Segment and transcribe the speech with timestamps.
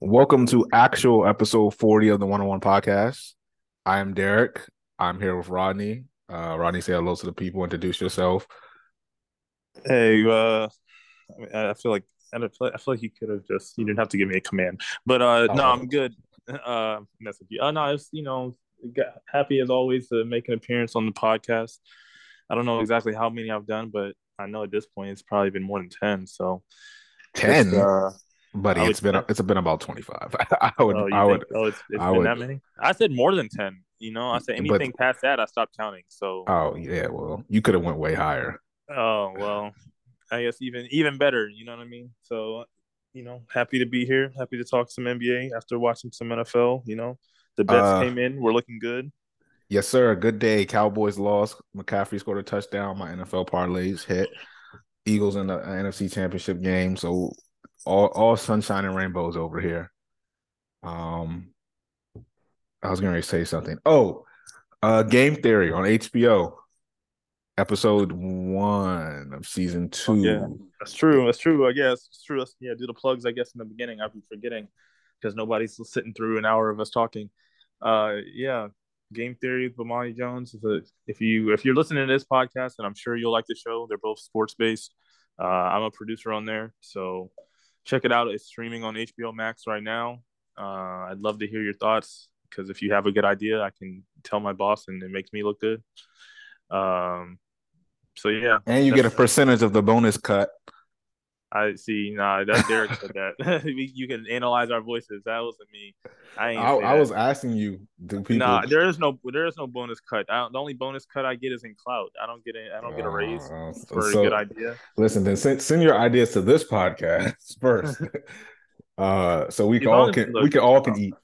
[0.00, 3.32] Welcome to actual episode 40 of the One on One podcast.
[3.84, 4.60] I am Derek.
[4.96, 6.04] I'm here with Rodney.
[6.32, 7.64] Uh, Rodney, say hello to the people.
[7.64, 8.46] Introduce yourself.
[9.84, 10.68] Hey, uh, I,
[11.36, 13.84] mean, I feel like I feel like, I feel like you could have just you
[13.86, 15.54] didn't have to give me a command, but uh, oh.
[15.54, 16.14] no, I'm good.
[16.48, 17.60] Uh, mess with you.
[17.60, 18.54] Uh, no, it's you know,
[19.26, 21.78] happy as always to make an appearance on the podcast.
[22.48, 25.22] I don't know exactly how many I've done, but I know at this point it's
[25.22, 26.28] probably been more than ten.
[26.28, 26.62] So
[27.34, 27.74] ten.
[27.74, 28.10] Uh,
[28.54, 28.80] buddy.
[28.82, 30.34] It's been it's been about twenty five.
[30.60, 31.44] I would oh, I would.
[31.54, 32.60] Oh, it's, it's I been would, that many.
[32.80, 33.82] I said more than ten.
[33.98, 36.04] You know, I said anything but, past that, I stopped counting.
[36.08, 36.44] So.
[36.46, 38.60] Oh yeah, well, you could have went way higher.
[38.88, 39.72] Oh well,
[40.30, 41.48] I guess even even better.
[41.48, 42.10] You know what I mean?
[42.22, 42.64] So,
[43.12, 44.32] you know, happy to be here.
[44.38, 46.82] Happy to talk some NBA after watching some NFL.
[46.86, 47.18] You know,
[47.56, 48.40] the bets uh, came in.
[48.40, 49.10] We're looking good.
[49.68, 50.14] Yes, sir.
[50.14, 50.64] Good day.
[50.64, 51.60] Cowboys lost.
[51.76, 52.98] McCaffrey scored a touchdown.
[52.98, 54.30] My NFL parlays hit.
[55.04, 56.96] Eagles in the NFC Championship game.
[56.96, 57.32] So
[57.84, 59.90] all all sunshine and rainbows over here.
[60.82, 61.48] Um,
[62.82, 63.78] I was going to say something.
[63.84, 64.24] Oh,
[64.82, 66.54] uh, Game Theory on HBO,
[67.56, 70.16] episode one of season two.
[70.16, 70.46] yeah,
[70.78, 71.26] that's true.
[71.26, 71.68] That's true.
[71.68, 72.44] I guess it's true.
[72.60, 73.26] Yeah, do the plugs.
[73.26, 74.68] I guess in the beginning, I've been forgetting
[75.20, 77.30] because nobody's sitting through an hour of us talking.
[77.82, 78.68] Uh, yeah,
[79.12, 80.54] Game Theory with Bomani Jones.
[81.06, 83.86] If you if you're listening to this podcast, and I'm sure you'll like the show,
[83.88, 84.94] they're both sports based.
[85.40, 87.30] Uh, I'm a producer on there, so
[87.88, 88.28] check it out.
[88.28, 90.22] It's streaming on HBO Max right now.
[90.56, 93.70] Uh, I'd love to hear your thoughts because if you have a good idea, I
[93.70, 95.82] can tell my boss and it makes me look good.
[96.70, 97.38] Um,
[98.16, 100.50] so yeah, and you get a percentage of the bonus cut.
[101.50, 102.12] I see.
[102.14, 103.62] Nah, that's Derek said that.
[103.94, 105.22] you can analyze our voices.
[105.24, 105.94] That wasn't me.
[106.36, 107.80] I I, I was asking you.
[108.04, 108.46] Do people?
[108.46, 110.26] Nah, there is no there is no bonus cut.
[110.26, 112.10] the only bonus cut I get is in clout.
[112.22, 112.70] I don't get it.
[112.76, 114.76] I don't get a raise uh, for so, a good idea.
[114.98, 118.02] Listen, then send, send your ideas to this podcast first.
[118.98, 121.14] uh, so we can all can look, we can all can eat.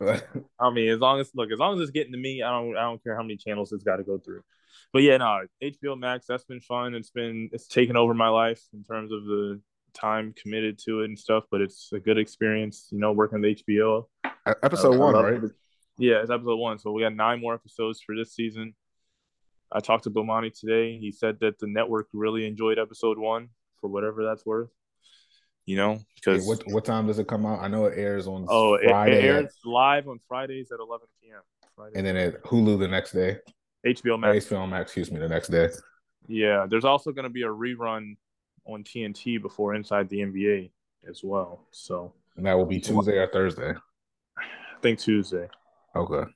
[0.59, 2.77] I mean, as long as look, as long as it's getting to me, I don't
[2.79, 4.41] I don't care how many channels it's got to go through.
[4.91, 6.25] But yeah, no, HBO Max.
[6.27, 6.95] That's been fun.
[6.95, 9.61] It's been it's taken over my life in terms of the
[9.95, 13.59] time committed to it and stuff, but it's a good experience, you know, working with
[13.65, 14.05] HBO.
[14.25, 15.45] Uh, episode one, right?
[15.45, 15.53] It.
[15.99, 16.79] Yeah, it's episode one.
[16.79, 18.75] So we got nine more episodes for this season.
[19.73, 20.99] I talked to Bomani today.
[20.99, 23.49] He said that the network really enjoyed episode one
[23.81, 24.71] for whatever that's worth.
[25.67, 27.61] You know, because hey, what what time does it come out?
[27.61, 31.07] I know it airs on oh Friday it, it airs live on Fridays at 11
[31.23, 31.41] p.m.
[31.75, 31.93] Friday.
[31.97, 33.39] And then at Hulu the next day.
[33.87, 34.47] HBO Max.
[34.47, 35.69] HBO Max, excuse me, the next day.
[36.27, 38.17] Yeah, there's also going to be a rerun
[38.67, 40.71] on TNT before Inside the NBA
[41.09, 41.67] as well.
[41.71, 43.75] So and that will be Tuesday or Thursday.
[44.37, 45.49] I think Tuesday.
[45.95, 46.31] Okay.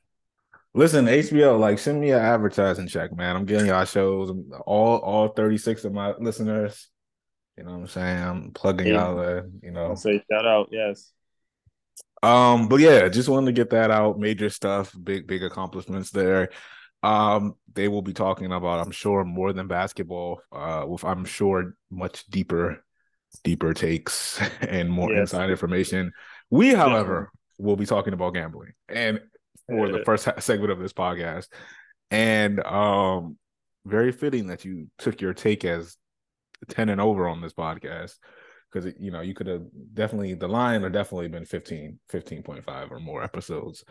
[0.74, 3.34] Listen, HBO, like send me an advertising check, man.
[3.34, 4.30] I'm getting y'all shows.
[4.66, 6.88] All all 36 of my listeners.
[7.56, 8.22] You know what I'm saying?
[8.22, 9.04] I'm plugging yeah.
[9.04, 9.86] y'all there, you know.
[9.86, 11.12] I'll say shout out, yes.
[12.22, 14.18] Um, but yeah, just wanted to get that out.
[14.18, 16.50] Major stuff, big, big accomplishments there.
[17.02, 21.74] Um, they will be talking about, I'm sure, more than basketball, uh, with I'm sure
[21.90, 22.84] much deeper,
[23.44, 25.32] deeper takes and more yes.
[25.32, 26.12] inside information.
[26.50, 27.66] We, however, yeah.
[27.66, 29.20] will be talking about gambling and
[29.68, 31.48] for the first segment of this podcast.
[32.10, 33.36] And um,
[33.84, 35.96] very fitting that you took your take as
[36.68, 38.14] 10 and over on this podcast
[38.70, 39.62] because you know you could have
[39.94, 43.84] definitely the line have definitely been 15 15.5 or more episodes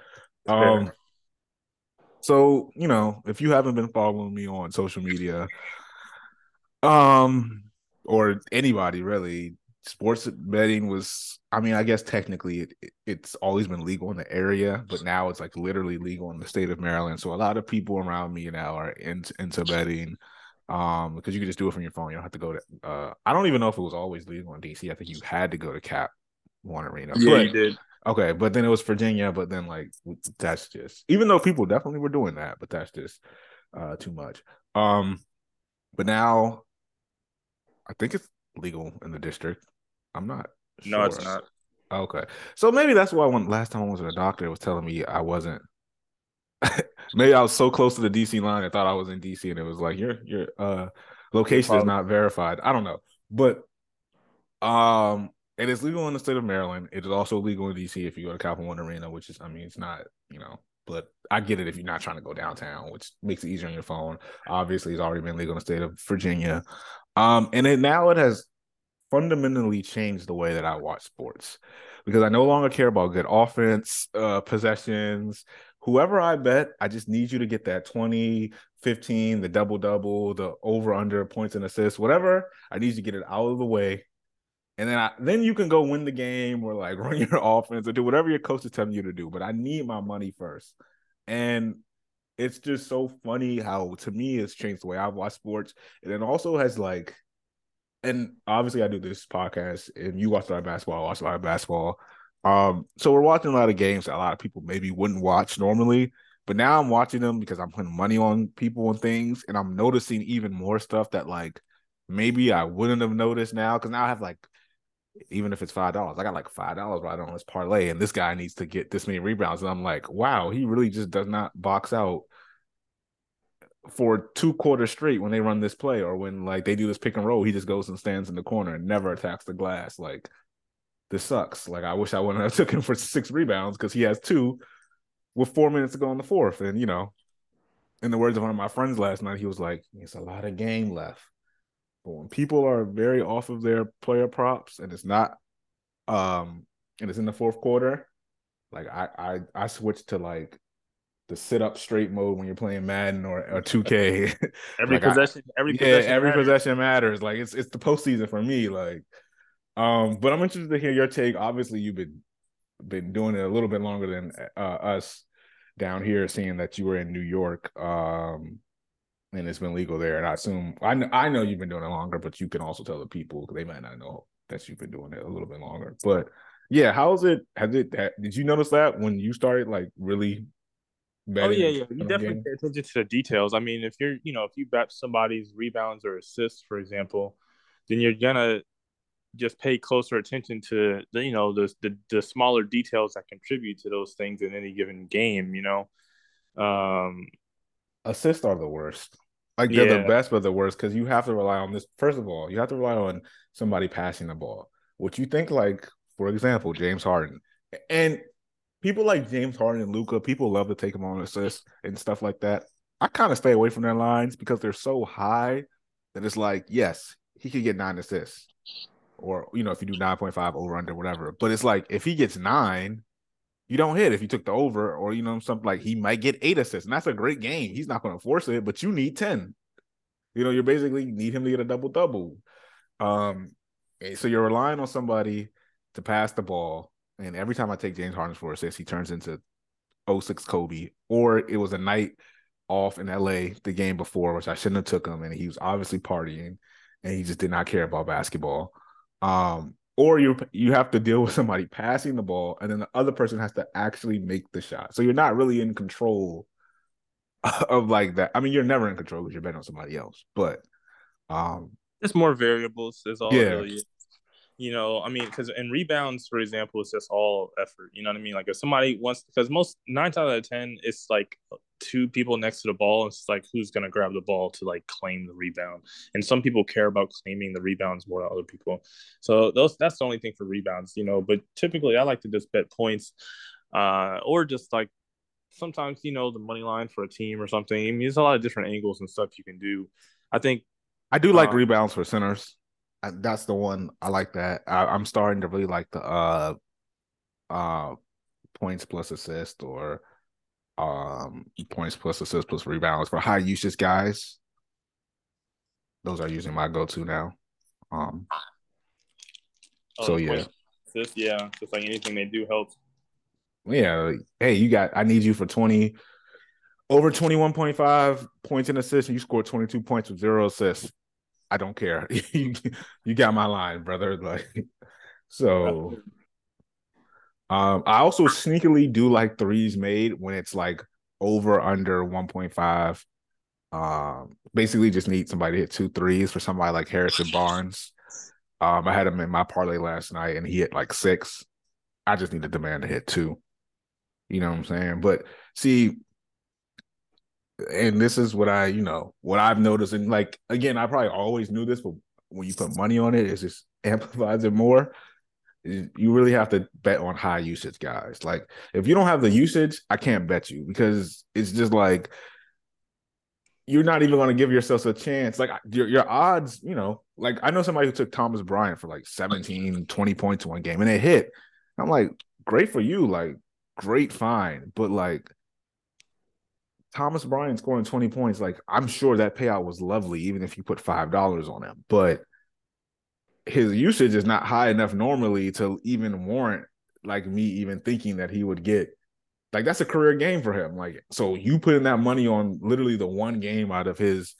[0.47, 0.91] um
[2.27, 5.47] so, you know, if you haven't been following me on social media,
[6.83, 7.63] um,
[8.03, 9.55] or anybody really,
[9.85, 12.73] sports betting was I mean, I guess technically it,
[13.05, 16.47] it's always been legal in the area, but now it's like literally legal in the
[16.49, 17.21] state of Maryland.
[17.21, 20.17] So a lot of people around me now are in, into betting
[20.67, 22.09] um because you can just do it from your phone.
[22.09, 24.27] You don't have to go to uh I don't even know if it was always
[24.27, 24.91] legal in DC.
[24.91, 26.11] I think you had to go to Cap
[26.63, 27.13] One Arena.
[27.15, 27.77] Yeah, but, you did.
[28.07, 29.91] Okay, but then it was Virginia, but then like
[30.40, 33.22] that's just even though people definitely were doing that, but that's just
[33.73, 34.41] uh too much.
[34.75, 35.19] Um
[35.94, 36.63] but now
[37.90, 39.66] I think it's legal in the district.
[40.16, 40.50] I'm not
[40.85, 41.44] No, it's not.
[41.91, 42.23] Okay.
[42.56, 44.86] So maybe that's why when last time I was at a doctor it was telling
[44.86, 45.62] me I wasn't
[47.13, 49.50] maybe I was so close to the DC line I thought I was in DC
[49.50, 50.88] and it was like your your uh
[51.33, 52.59] location is not verified.
[52.62, 53.00] I don't know.
[53.30, 53.63] But
[54.62, 56.89] um it is legal in the state of Maryland.
[56.92, 59.38] It is also legal in DC if you go to Capital One Arena, which is,
[59.42, 62.21] I mean, it's not, you know, but I get it if you're not trying to
[62.21, 64.18] go downtown, which makes it easier on your phone.
[64.48, 66.63] Obviously, it's already been legal in the state of Virginia.
[67.15, 68.45] Um, and it now it has
[69.09, 71.57] fundamentally changed the way that I watch sports
[72.06, 75.44] because I no longer care about good offense, uh, possessions.
[75.81, 80.33] Whoever I bet, I just need you to get that 20, 15, the double double,
[80.33, 82.50] the over under points and assists, whatever.
[82.71, 84.04] I need you to get it out of the way
[84.77, 87.88] And then I, then you can go win the game or like run your offense
[87.88, 89.29] or do whatever your coach is telling you to do.
[89.29, 90.75] But I need my money first.
[91.27, 91.77] And
[92.38, 95.74] it's just so funny how to me it's changed the way I watch sports.
[96.03, 97.15] And it also has like
[98.03, 101.21] and obviously I do this podcast and you watch a lot of basketball, I watch
[101.21, 102.00] a lot of basketball.
[102.44, 105.21] Um, so we're watching a lot of games that a lot of people maybe wouldn't
[105.21, 106.13] watch normally.
[106.45, 109.75] But now I'm watching them because I'm putting money on people and things, and I'm
[109.75, 111.59] noticing even more stuff that like
[112.07, 114.38] maybe I wouldn't have noticed now because now I have like
[115.30, 118.00] even if it's five dollars, I got like five dollars right on this parlay, and
[118.00, 121.12] this guy needs to get this many rebounds, and I'm like, wow, he really just
[121.12, 122.24] does not box out
[123.90, 126.98] for two quarters straight when they run this play, or when like they do this
[126.98, 129.54] pick and roll, he just goes and stands in the corner and never attacks the
[129.54, 130.00] glass.
[130.00, 130.30] Like
[131.10, 131.68] this sucks.
[131.68, 134.60] Like I wish I wouldn't have took him for six rebounds because he has two
[135.36, 137.14] with four minutes to go in the fourth, and you know,
[138.02, 140.22] in the words of one of my friends last night, he was like, "It's a
[140.22, 141.22] lot of game left."
[142.07, 145.31] But when people are very off of their player props and it's not
[146.07, 146.65] um
[147.01, 148.07] and it's in the fourth quarter,
[148.71, 150.57] like I I I switched to like
[151.27, 154.33] the sit up straight mode when you're playing Madden or, or 2K.
[154.80, 156.45] every like possession, I, every yeah, possession every matters.
[156.45, 157.21] possession matters.
[157.21, 158.69] Like it's it's the postseason for me.
[158.69, 159.04] Like,
[159.75, 161.36] um, but I'm interested to hear your take.
[161.36, 162.21] Obviously, you've been
[162.88, 165.25] been doing it a little bit longer than uh, us
[165.77, 167.69] down here, seeing that you were in New York.
[167.77, 168.59] Um,
[169.38, 170.18] and it's been legal there.
[170.18, 172.62] And I assume I know, I know you've been doing it longer, but you can
[172.62, 175.48] also tell the people they might not know that you've been doing it a little
[175.48, 175.95] bit longer.
[176.04, 176.30] But
[176.69, 177.45] yeah, how's it?
[177.56, 177.92] Has it?
[178.22, 180.45] Did you notice that when you started like really?
[181.36, 181.84] Oh yeah, yeah.
[181.89, 182.44] You definitely game?
[182.44, 183.54] pay attention to the details.
[183.54, 187.36] I mean, if you're, you know, if you bet somebody's rebounds or assists, for example,
[187.90, 188.62] then you're gonna
[189.36, 193.80] just pay closer attention to the, you know, the, the the smaller details that contribute
[193.80, 195.54] to those things in any given game.
[195.54, 197.28] You know, um,
[198.06, 199.18] assists are the worst.
[199.57, 200.01] Like they're yeah.
[200.04, 201.86] the best, but the worst because you have to rely on this.
[201.98, 203.21] First of all, you have to rely on
[203.54, 204.69] somebody passing the ball.
[204.98, 205.88] What you think, like
[206.18, 207.39] for example, James Harden,
[207.89, 208.21] and
[208.81, 212.21] people like James Harden and Luka, people love to take them on assists and stuff
[212.21, 212.65] like that.
[213.01, 215.63] I kind of stay away from their lines because they're so high
[216.13, 218.48] that it's like, yes, he could get nine assists,
[219.18, 221.36] or you know, if you do nine point five over under whatever.
[221.39, 223.04] But it's like if he gets nine,
[223.68, 226.22] you don't hit if you took the over, or you know, something like he might
[226.22, 227.74] get eight assists, and that's a great game.
[227.74, 229.54] He's not going to force it, but you need 10.
[230.36, 232.38] You know, you're basically need him to get a double double.
[233.00, 233.52] Um,
[234.16, 235.50] so you're relying on somebody
[235.96, 236.92] to pass the ball.
[237.19, 239.42] And every time I take James Harden for assists, he turns into
[240.08, 240.92] 06 Kobe.
[241.10, 242.12] Or it was a night
[242.68, 245.58] off in LA the game before, which I shouldn't have took him, and he was
[245.60, 246.58] obviously partying
[247.04, 248.74] and he just did not care about basketball.
[249.22, 252.89] Um, or you you have to deal with somebody passing the ball and then the
[252.94, 256.47] other person has to actually make the shot so you're not really in control
[257.69, 260.23] of like that i mean you're never in control because you're betting on somebody else
[260.35, 260.59] but
[261.29, 261.71] um
[262.01, 263.49] it's more variables is all yeah.
[263.49, 263.81] really
[264.57, 267.91] you know, I mean, because in rebounds, for example, it's just all effort.
[267.94, 268.33] You know what I mean?
[268.33, 271.38] Like if somebody wants, because most nine out of ten, it's like
[271.79, 273.03] two people next to the ball.
[273.03, 275.83] And it's like who's gonna grab the ball to like claim the rebound.
[276.13, 278.83] And some people care about claiming the rebounds more than other people.
[279.21, 281.21] So those that's the only thing for rebounds, you know.
[281.21, 283.13] But typically, I like to just bet points,
[283.74, 284.89] uh, or just like
[285.50, 287.77] sometimes you know the money line for a team or something.
[287.77, 289.89] I mean, there's a lot of different angles and stuff you can do.
[290.31, 290.63] I think
[291.12, 292.56] I do like um, rebounds for centers
[293.03, 294.33] that's the one I like.
[294.33, 296.53] That I, am starting to really like the uh,
[297.50, 297.95] uh,
[298.59, 300.02] points plus assist or
[300.78, 304.38] um points plus assists plus rebounds for high usage guys.
[306.04, 307.34] Those are using my go to now.
[307.92, 308.28] Um.
[310.00, 310.44] Oh, so yeah,
[311.16, 312.78] yeah, just like anything they do helps.
[313.66, 314.14] Yeah.
[314.40, 314.92] Hey, you got.
[314.96, 315.96] I need you for twenty
[316.90, 320.90] over 21.5 points in assists and you scored 22 points with zero assists
[321.50, 322.07] I don't care.
[322.34, 322.54] you,
[323.06, 324.18] you got my line, brother.
[324.18, 324.48] Like
[325.30, 325.98] so.
[327.49, 330.83] Um, I also sneakily do like threes made when it's like
[331.21, 333.06] over under 1.5.
[333.71, 337.92] Um, basically just need somebody to hit two threes for somebody like Harrison Barnes.
[338.59, 341.45] Um, I had him in my parlay last night and he hit like six.
[342.06, 343.39] I just need a demand to hit two.
[344.30, 345.01] You know what I'm saying?
[345.01, 345.23] But
[345.56, 345.97] see,
[347.71, 351.09] and this is what I, you know, what I've noticed, and like again, I probably
[351.09, 351.94] always knew this, but
[352.30, 354.94] when you put money on it, it just amplifies it more.
[355.68, 358.24] You really have to bet on high usage guys.
[358.24, 362.09] Like if you don't have the usage, I can't bet you because it's just like
[363.68, 365.40] you're not even going to give yourself a chance.
[365.40, 368.88] Like your, your odds, you know, like I know somebody who took Thomas Bryant for
[368.88, 371.31] like 17, 20 points one game and it hit.
[371.78, 372.09] I'm like,
[372.45, 373.06] great for you.
[373.06, 373.36] Like,
[373.76, 374.71] great fine.
[374.74, 375.30] But like,
[376.95, 380.64] Thomas Bryant scoring 20 points, like I'm sure that payout was lovely, even if you
[380.64, 381.83] put five dollars on him.
[381.90, 382.21] But
[383.47, 386.66] his usage is not high enough normally to even warrant
[387.04, 388.89] like me even thinking that he would get
[389.54, 390.75] like that's a career game for him.
[390.75, 394.35] Like so you putting that money on literally the one game out of his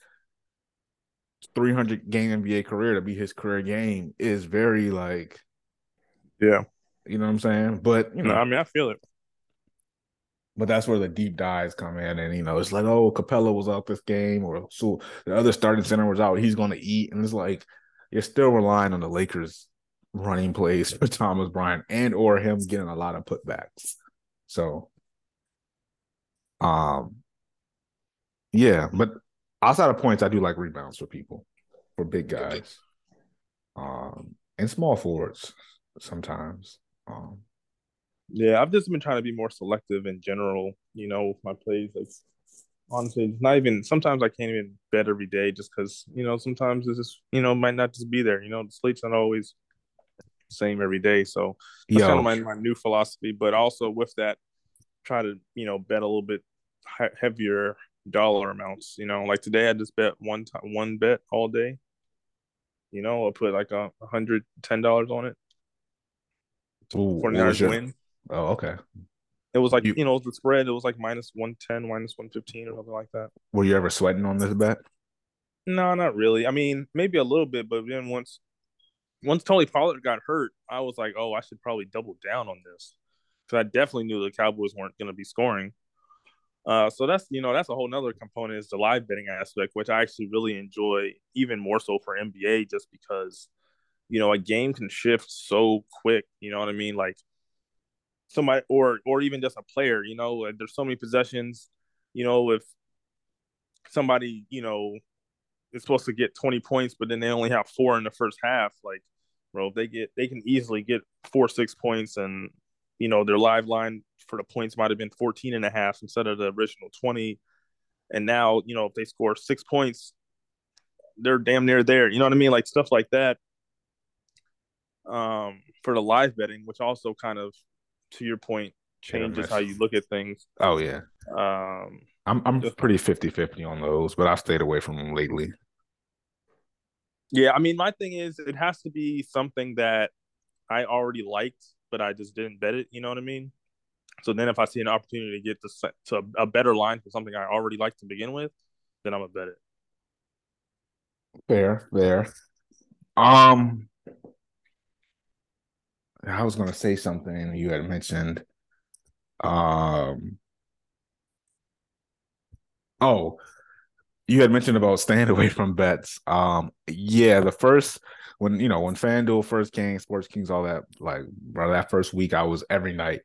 [1.54, 5.40] 300 game NBA career to be his career game is very like
[6.40, 6.64] yeah.
[7.06, 7.80] You know what I'm saying?
[7.82, 8.98] But you know, no, I mean I feel it.
[10.56, 13.54] But that's where the deep dives come in, and you know, it's like, oh, Capela
[13.54, 16.40] was out this game, or so the other starting center was out.
[16.40, 17.64] He's going to eat, and it's like
[18.10, 19.66] you're still relying on the Lakers
[20.12, 23.94] running plays for Thomas Bryant and or him getting a lot of putbacks.
[24.46, 24.88] So,
[26.60, 27.16] um,
[28.52, 29.12] yeah, but
[29.62, 31.44] outside of points, I do like rebounds for people,
[31.96, 32.78] for big guys,
[33.76, 35.52] um, and small forwards
[36.00, 36.78] sometimes.
[37.06, 37.40] Um,
[38.30, 40.72] yeah, I've just been trying to be more selective in general.
[40.94, 42.08] You know, with my plays, like
[42.90, 43.84] honestly, it's not even.
[43.84, 47.42] Sometimes I can't even bet every day just because you know sometimes it's just you
[47.42, 48.42] know might not just be there.
[48.42, 49.54] You know, the slate's not always
[50.18, 51.24] the same every day.
[51.24, 51.56] So
[51.88, 52.06] that's Yo.
[52.06, 53.32] kind of my, my new philosophy.
[53.32, 54.38] But also with that,
[55.04, 56.42] try to you know bet a little bit
[57.20, 57.76] heavier
[58.08, 58.96] dollar amounts.
[58.98, 61.78] You know, like today I just bet one time one bet all day.
[62.90, 65.36] You know, I put like a hundred ten dollars on it.
[66.94, 67.94] Ooh, 49ers win.
[68.30, 68.76] Oh, okay.
[69.54, 70.66] It was like you, you know the spread.
[70.66, 73.30] It was like minus one ten, minus one fifteen, or something like that.
[73.52, 74.78] Were you ever sweating on this bet?
[75.66, 76.46] No, not really.
[76.46, 78.40] I mean, maybe a little bit, but then once
[79.22, 82.56] once Tony Pollard got hurt, I was like, oh, I should probably double down on
[82.64, 82.94] this
[83.46, 85.72] because I definitely knew the Cowboys weren't going to be scoring.
[86.66, 89.70] Uh, so that's you know that's a whole nother component is the live betting aspect,
[89.72, 93.48] which I actually really enjoy even more so for NBA, just because
[94.10, 96.24] you know a game can shift so quick.
[96.40, 96.94] You know what I mean?
[96.94, 97.16] Like
[98.28, 100.02] somebody or or even just a player.
[100.04, 101.68] You know, there's so many possessions.
[102.14, 102.62] You know, if
[103.90, 104.98] somebody you know
[105.72, 108.38] is supposed to get 20 points, but then they only have four in the first
[108.42, 109.02] half, like
[109.52, 112.50] bro, they get they can easily get four six points and
[112.98, 116.00] you know their live line for the points might have been 14 and a half
[116.02, 117.38] instead of the original 20
[118.12, 120.12] and now you know if they score six points
[121.16, 123.38] they're damn near there you know what i mean like stuff like that
[125.06, 127.54] um for the live betting which also kind of
[128.12, 131.00] to your point changes how you look at things oh yeah
[131.36, 135.52] um i'm i'm just, pretty 50-50 on those but i've stayed away from them lately
[137.30, 140.10] yeah i mean my thing is it has to be something that
[140.68, 143.52] i already liked but i just didn't bet it you know what i mean
[144.22, 147.10] so then if I see an opportunity to get to, to a better line for
[147.10, 148.50] something I already like to begin with,
[149.04, 149.54] then I'm a bet it.
[151.46, 152.26] Fair, fair.
[153.16, 153.88] Um,
[156.30, 158.42] I was going to say something you had mentioned.
[159.42, 160.38] Um,
[163.00, 163.38] oh,
[164.26, 166.20] you had mentioned about staying away from bets.
[166.26, 168.00] Um, yeah, the first
[168.38, 172.14] when you know when FanDuel first came, Sports Kings, all that, like bro, that first
[172.14, 173.20] week I was every night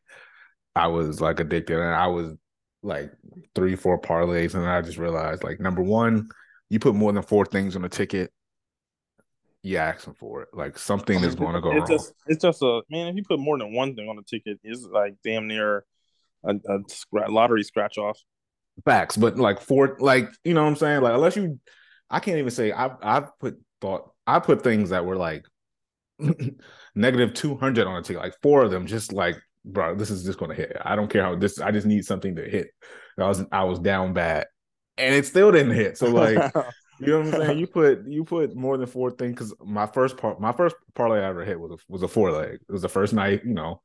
[0.75, 2.35] I was like addicted and I was
[2.81, 3.11] like
[3.55, 6.29] three, four parlays, and I just realized like number one,
[6.69, 8.31] you put more than four things on a ticket,
[9.63, 10.49] you asking for it.
[10.53, 11.87] Like something is going to go it's wrong.
[11.87, 13.07] Just, it's just a man.
[13.07, 15.85] If you put more than one thing on a ticket, it's like damn near
[16.43, 18.19] a, a lottery scratch off.
[18.85, 21.01] Facts, but like four, like you know what I'm saying.
[21.01, 21.59] Like unless you,
[22.09, 25.45] I can't even say I've I've put thought I put things that were like
[26.95, 30.23] negative two hundred on a ticket, like four of them, just like bro, this is
[30.23, 30.75] just gonna hit.
[30.83, 31.59] I don't care how this.
[31.59, 32.67] I just need something to hit.
[33.17, 34.47] I was I was down bad,
[34.97, 35.97] and it still didn't hit.
[35.97, 36.53] So like,
[36.99, 37.59] you know what I'm saying?
[37.59, 41.19] You put you put more than four things because my first part, my first parlay
[41.19, 42.53] I ever hit was a, was a four leg.
[42.53, 43.81] It was the first night, you know,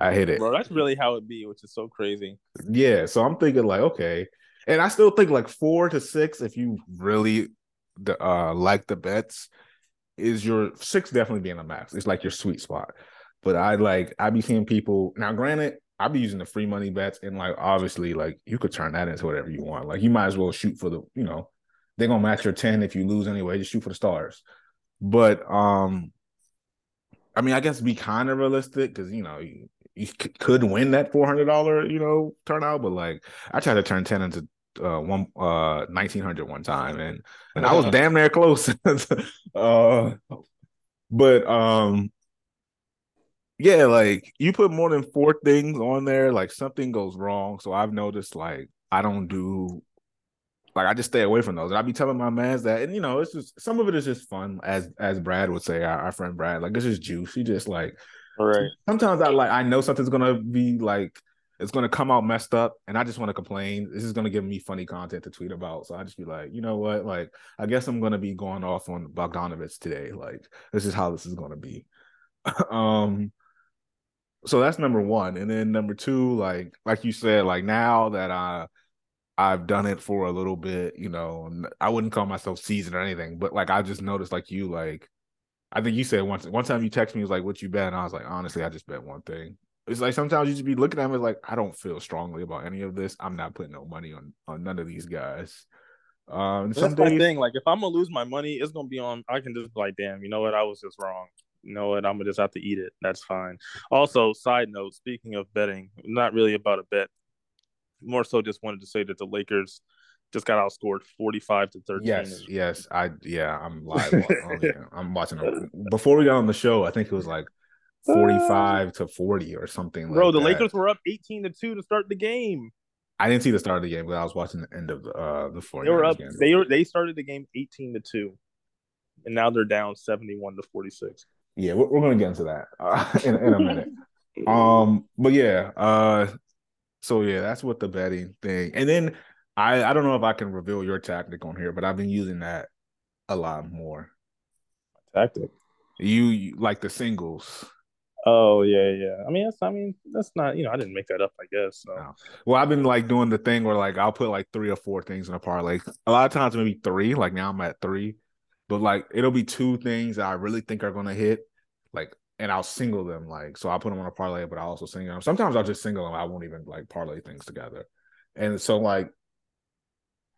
[0.00, 0.38] I hit it.
[0.38, 2.38] Bro, that's really how it be, which is so crazy.
[2.68, 4.26] Yeah, so I'm thinking like, okay,
[4.66, 7.48] and I still think like four to six if you really
[8.20, 9.48] uh like the bets
[10.16, 11.94] is your six definitely being a max.
[11.94, 12.92] It's like your sweet spot.
[13.42, 15.32] But I like I be seeing people now.
[15.32, 18.92] Granted, I be using the free money bets, and like obviously, like you could turn
[18.92, 19.86] that into whatever you want.
[19.86, 21.48] Like you might as well shoot for the, you know,
[21.96, 23.58] they're gonna match your ten if you lose anyway.
[23.58, 24.42] Just shoot for the stars.
[25.00, 26.12] But um,
[27.36, 30.08] I mean, I guess be kind of realistic because you know you, you
[30.38, 34.04] could win that four hundred dollar you know turnout, but like I tried to turn
[34.04, 34.48] ten into
[34.82, 37.20] uh one uh 1900 one time and
[37.54, 38.74] and I was damn near close
[39.54, 40.12] uh
[41.10, 42.10] but um
[43.62, 47.60] yeah, like you put more than four things on there, like something goes wrong.
[47.60, 49.82] So I've noticed like I don't do
[50.74, 51.70] like I just stay away from those.
[51.70, 53.94] And I be telling my mans that, and you know, it's just some of it
[53.94, 56.62] is just fun, as as Brad would say, our, our friend Brad.
[56.62, 57.34] Like it's just juice.
[57.34, 57.98] He just like
[58.38, 58.70] all right.
[58.88, 61.18] Sometimes I like I know something's gonna be like
[61.60, 63.90] it's gonna come out messed up, and I just want to complain.
[63.92, 65.86] This is gonna give me funny content to tweet about.
[65.86, 67.04] So I just be like, you know what?
[67.04, 70.12] Like, I guess I'm gonna be going off on Bogdanovich today.
[70.12, 71.86] Like, this is how this is gonna be.
[72.70, 73.30] um,
[74.44, 78.30] so that's number one, and then number two, like, like you said, like now that
[78.30, 78.66] I
[79.38, 83.00] I've done it for a little bit, you know, I wouldn't call myself seasoned or
[83.00, 85.08] anything, but like I just noticed, like you, like
[85.72, 87.88] I think you said once one time you text me was like, "What you bet?"
[87.88, 89.56] And I was like, honestly, I just bet one thing.
[89.86, 92.66] It's like sometimes you just be looking at them like, I don't feel strongly about
[92.66, 93.16] any of this.
[93.18, 95.66] I'm not putting no money on on none of these guys.
[96.28, 97.38] Um, that's days, my thing.
[97.38, 99.24] Like, if I'm gonna lose my money, it's gonna be on.
[99.28, 100.54] I can just be like, damn, you know what?
[100.54, 101.26] I was just wrong.
[101.62, 102.04] You know what?
[102.04, 102.92] I'm gonna just have to eat it.
[103.00, 103.56] That's fine.
[103.90, 107.08] Also, side note, speaking of betting, not really about a bet.
[108.04, 109.80] More so, just wanted to say that the Lakers
[110.32, 112.06] just got outscored 45 to 13.
[112.06, 112.88] Yes, yes.
[112.90, 114.12] I yeah, I'm live.
[114.12, 115.70] on, I'm watching them.
[115.90, 117.46] Before we got on the show, I think it was like
[118.06, 120.44] 45 to 40 or something Bro, like the that.
[120.44, 122.70] Lakers were up 18 to 2 to start the game.
[123.20, 125.04] I didn't see the start of the game, but I was watching the end of
[125.04, 125.84] the uh the four.
[125.84, 126.30] They were up game.
[126.40, 128.36] they were they started the game 18 to 2.
[129.26, 131.26] And now they're down 71 to 46.
[131.54, 133.88] Yeah, we're, we're gonna get into that uh, in, in a minute.
[134.46, 136.26] um, but yeah, uh
[137.02, 138.72] so yeah, that's what the betting thing.
[138.74, 139.16] And then
[139.56, 142.08] I I don't know if I can reveal your tactic on here, but I've been
[142.08, 142.68] using that
[143.28, 144.10] a lot more.
[145.14, 145.50] Tactic.
[145.98, 147.64] You, you like the singles.
[148.24, 149.16] Oh yeah, yeah.
[149.26, 151.32] I mean, that's I mean, that's not you know, I didn't make that up.
[151.40, 151.82] I guess.
[151.82, 151.94] So.
[151.94, 152.14] No.
[152.46, 155.02] Well, I've been like doing the thing where like I'll put like three or four
[155.02, 155.74] things in a parlay.
[155.74, 157.14] Like, a lot of times maybe three.
[157.14, 158.14] Like now I'm at three,
[158.68, 161.40] but like it'll be two things that I really think are gonna hit.
[161.92, 163.28] Like, and I'll single them.
[163.28, 165.22] Like, so I'll put them on a parlay, but I also single them.
[165.22, 166.14] Sometimes I'll just single them.
[166.14, 167.84] I won't even like parlay things together.
[168.36, 169.10] And so like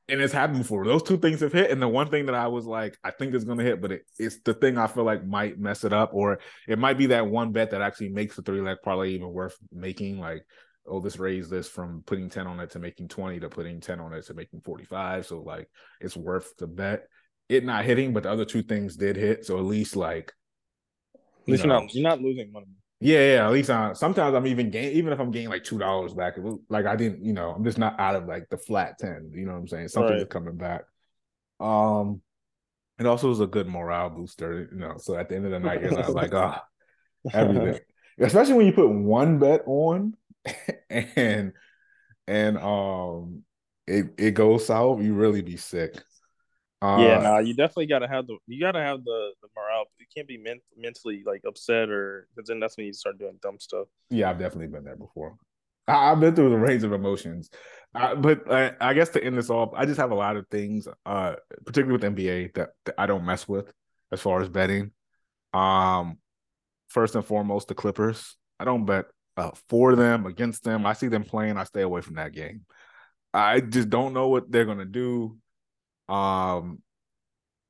[0.08, 0.84] and it's happened before.
[0.84, 3.34] Those two things have hit, and the one thing that I was like, I think
[3.34, 5.92] is going to hit, but it, it's the thing I feel like might mess it
[5.92, 9.10] up, or it might be that one bet that actually makes the three leg parlay
[9.10, 10.18] even worth making.
[10.18, 10.44] Like,
[10.86, 13.98] oh, this raised this from putting ten on it to making twenty to putting ten
[14.00, 15.26] on it to making forty five.
[15.26, 15.68] So like,
[16.00, 17.04] it's worth the bet.
[17.48, 19.46] It not hitting, but the other two things did hit.
[19.46, 20.32] So at least like,
[21.46, 22.66] at least you are not you're not losing money.
[23.00, 23.46] Yeah, yeah.
[23.46, 26.34] At least I, sometimes I'm even gain even if I'm getting like two dollars back.
[26.70, 29.30] Like I didn't, you know, I'm just not out of like the flat ten.
[29.34, 29.88] You know what I'm saying?
[29.88, 30.30] Something's right.
[30.30, 30.82] coming back.
[31.60, 32.22] Um,
[32.98, 34.70] it also was a good morale booster.
[34.72, 36.64] You know, so at the end of the night, you're not like, ah,
[37.26, 37.80] oh, everything.
[38.18, 40.14] Especially when you put one bet on,
[40.90, 41.52] and
[42.26, 43.42] and um,
[43.86, 46.00] it it goes south, you really be sick.
[46.84, 49.84] Uh, yeah, no, you definitely gotta have the you gotta have the the morale.
[49.98, 53.38] You can't be ment- mentally like upset or because then that's when you start doing
[53.40, 53.88] dumb stuff.
[54.10, 55.36] Yeah, I've definitely been there before.
[55.88, 57.48] I, have been through the range of emotions,
[57.94, 60.46] uh, but I, I, guess to end this off, I just have a lot of
[60.50, 63.72] things, uh, particularly with NBA, that, that I don't mess with
[64.12, 64.92] as far as betting.
[65.54, 66.18] Um,
[66.88, 68.36] first and foremost, the Clippers.
[68.60, 69.06] I don't bet
[69.38, 70.84] uh, for them, against them.
[70.84, 71.56] I see them playing.
[71.56, 72.66] I stay away from that game.
[73.32, 75.38] I just don't know what they're gonna do.
[76.08, 76.82] Um,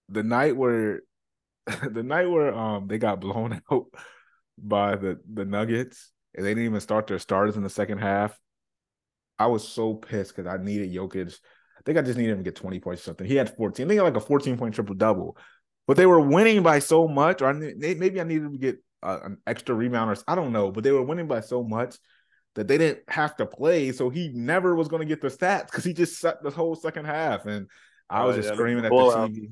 [0.09, 1.03] the night where
[1.91, 3.87] the night where um they got blown out
[4.59, 8.39] by the the Nuggets and they didn't even start their starters in the second half.
[9.39, 11.35] I was so pissed because I needed Jokic.
[11.79, 13.27] I think I just needed him to get 20 points or something.
[13.27, 13.87] He had 14.
[13.87, 15.37] I think like a 14 point triple double,
[15.87, 17.43] but they were winning by so much.
[17.43, 20.85] Or I, maybe I needed to get an extra rebound or I don't know, but
[20.85, 21.97] they were winning by so much
[22.55, 23.93] that they didn't have to play.
[23.93, 26.75] So he never was going to get the stats because he just set the whole
[26.75, 27.47] second half.
[27.47, 27.69] And
[28.11, 29.51] I was oh, just yeah, screaming at the TV.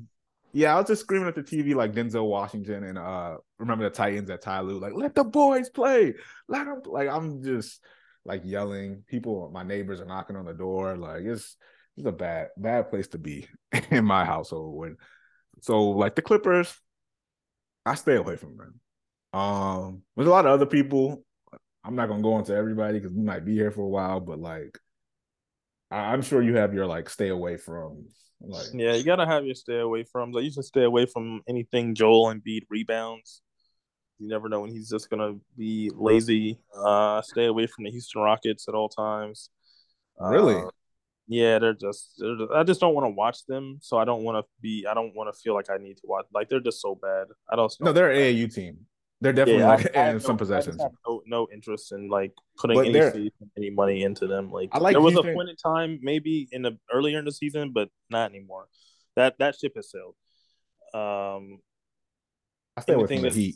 [0.53, 3.89] Yeah, I was just screaming at the TV like Denzel Washington and uh remember the
[3.89, 6.13] Titans at Ty Lue, like let the boys play,
[6.47, 7.83] let them like I'm just
[8.25, 9.03] like yelling.
[9.07, 10.95] People, my neighbors are knocking on the door.
[10.95, 11.55] Like it's
[11.97, 13.47] it's a bad bad place to be
[13.89, 14.77] in my household.
[14.77, 14.97] When
[15.61, 16.73] so like the Clippers,
[17.85, 18.79] I stay away from them.
[19.33, 21.23] Um, there's a lot of other people.
[21.83, 24.39] I'm not gonna go into everybody because we might be here for a while, but
[24.39, 24.77] like
[25.91, 28.05] I'm sure you have your like stay away from
[28.43, 30.31] like, yeah, you gotta have your stay away from.
[30.31, 33.41] Like, you should stay away from anything Joel Embiid rebounds.
[34.19, 36.59] You never know when he's just gonna be lazy.
[36.75, 39.49] Uh, stay away from the Houston Rockets at all times.
[40.19, 40.55] Really?
[40.55, 40.69] Uh,
[41.27, 43.79] yeah, they're just, they're just, I just don't want to watch them.
[43.81, 44.85] So I don't want to be.
[44.89, 46.25] I don't want to feel like I need to watch.
[46.33, 47.27] Like they're just so bad.
[47.49, 47.73] I don't.
[47.79, 48.85] No, they're AAU team.
[49.23, 50.81] They're definitely yeah, like I, in some no, possessions.
[51.07, 54.51] no, no interest in like putting any any money into them.
[54.51, 57.31] Like, I like there was a point in time, maybe in the earlier in the
[57.31, 58.67] season, but not anymore.
[59.15, 60.15] That that ship has sailed.
[60.93, 61.59] Um,
[62.75, 63.55] I stay with the Heat.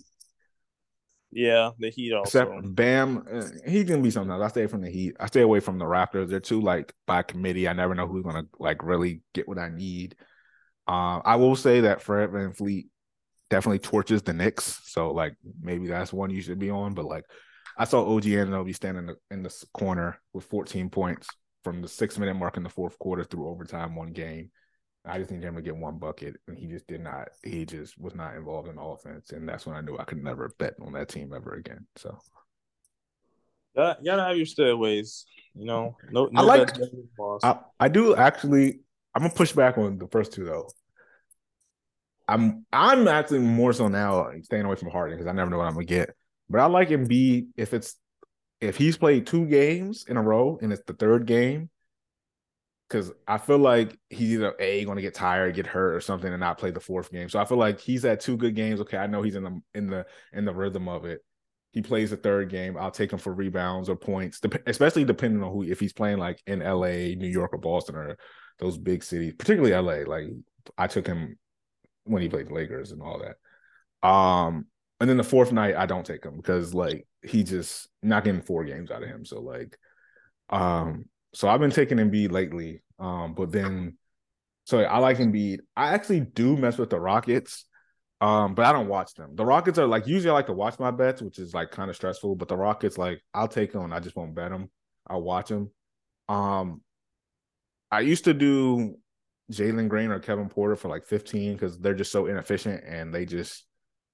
[1.31, 2.43] Yeah, the Heat also.
[2.43, 4.41] Except Bam, uh, he can be sometimes.
[4.41, 5.17] I stay from the Heat.
[5.19, 6.29] I stay away from the Raptors.
[6.29, 7.67] They're too like by committee.
[7.67, 10.15] I never know who's gonna like really get what I need.
[10.87, 12.87] Uh, I will say that Fred VanVleet
[13.49, 14.79] definitely torches the Knicks.
[14.85, 16.93] So like maybe that's one you should be on.
[16.93, 17.25] But like
[17.77, 21.27] I saw OG Anunoby standing in the, in the corner with 14 points
[21.63, 24.51] from the six minute mark in the fourth quarter through overtime, one game.
[25.05, 27.29] I just needed him to get one bucket, and he just did not.
[27.43, 30.21] He just was not involved in the offense, and that's when I knew I could
[30.21, 31.87] never bet on that team ever again.
[31.95, 32.17] So,
[33.99, 35.25] you gotta have your stairways.
[35.55, 36.69] You know, no, no I like.
[37.43, 38.81] I, I do actually.
[39.15, 40.69] I'm gonna push back on the first two though.
[42.27, 45.67] I'm I'm actually more so now staying away from Harden because I never know what
[45.67, 46.15] I'm gonna get.
[46.49, 47.95] But I like Embiid if it's
[48.61, 51.69] if he's played two games in a row and it's the third game,
[52.87, 56.31] because I feel like he's either a going to get tired, get hurt, or something,
[56.31, 57.29] and not play the fourth game.
[57.29, 58.79] So I feel like he's had two good games.
[58.81, 61.21] Okay, I know he's in the in the in the rhythm of it.
[61.71, 62.77] He plays the third game.
[62.77, 65.63] I'll take him for rebounds or points, especially depending on who.
[65.63, 68.17] If he's playing like in L.A., New York, or Boston, or
[68.57, 70.05] those big cities, particularly L.A.
[70.05, 70.25] Like
[70.77, 71.37] I took him
[72.07, 74.07] when he played the Lakers and all that.
[74.07, 74.67] Um,
[74.99, 78.41] and then the fourth night I don't take him because like he just not getting
[78.41, 79.25] four games out of him.
[79.25, 79.77] So like,
[80.49, 82.81] um, so I've been taking Embiid lately.
[82.99, 83.97] Um, but then
[84.65, 85.59] so I like Embiid.
[85.75, 87.65] I actually do mess with the Rockets.
[88.19, 89.35] Um, but I don't watch them.
[89.35, 91.89] The Rockets are like usually I like to watch my bets, which is like kind
[91.89, 92.35] of stressful.
[92.35, 93.93] But the Rockets, like I'll take them.
[93.93, 94.69] I just won't bet them.
[95.07, 95.71] I'll watch them.
[96.27, 96.81] Um,
[97.91, 98.97] I used to do
[99.51, 103.25] Jalen Green or Kevin Porter for like 15 because they're just so inefficient and they
[103.25, 103.65] just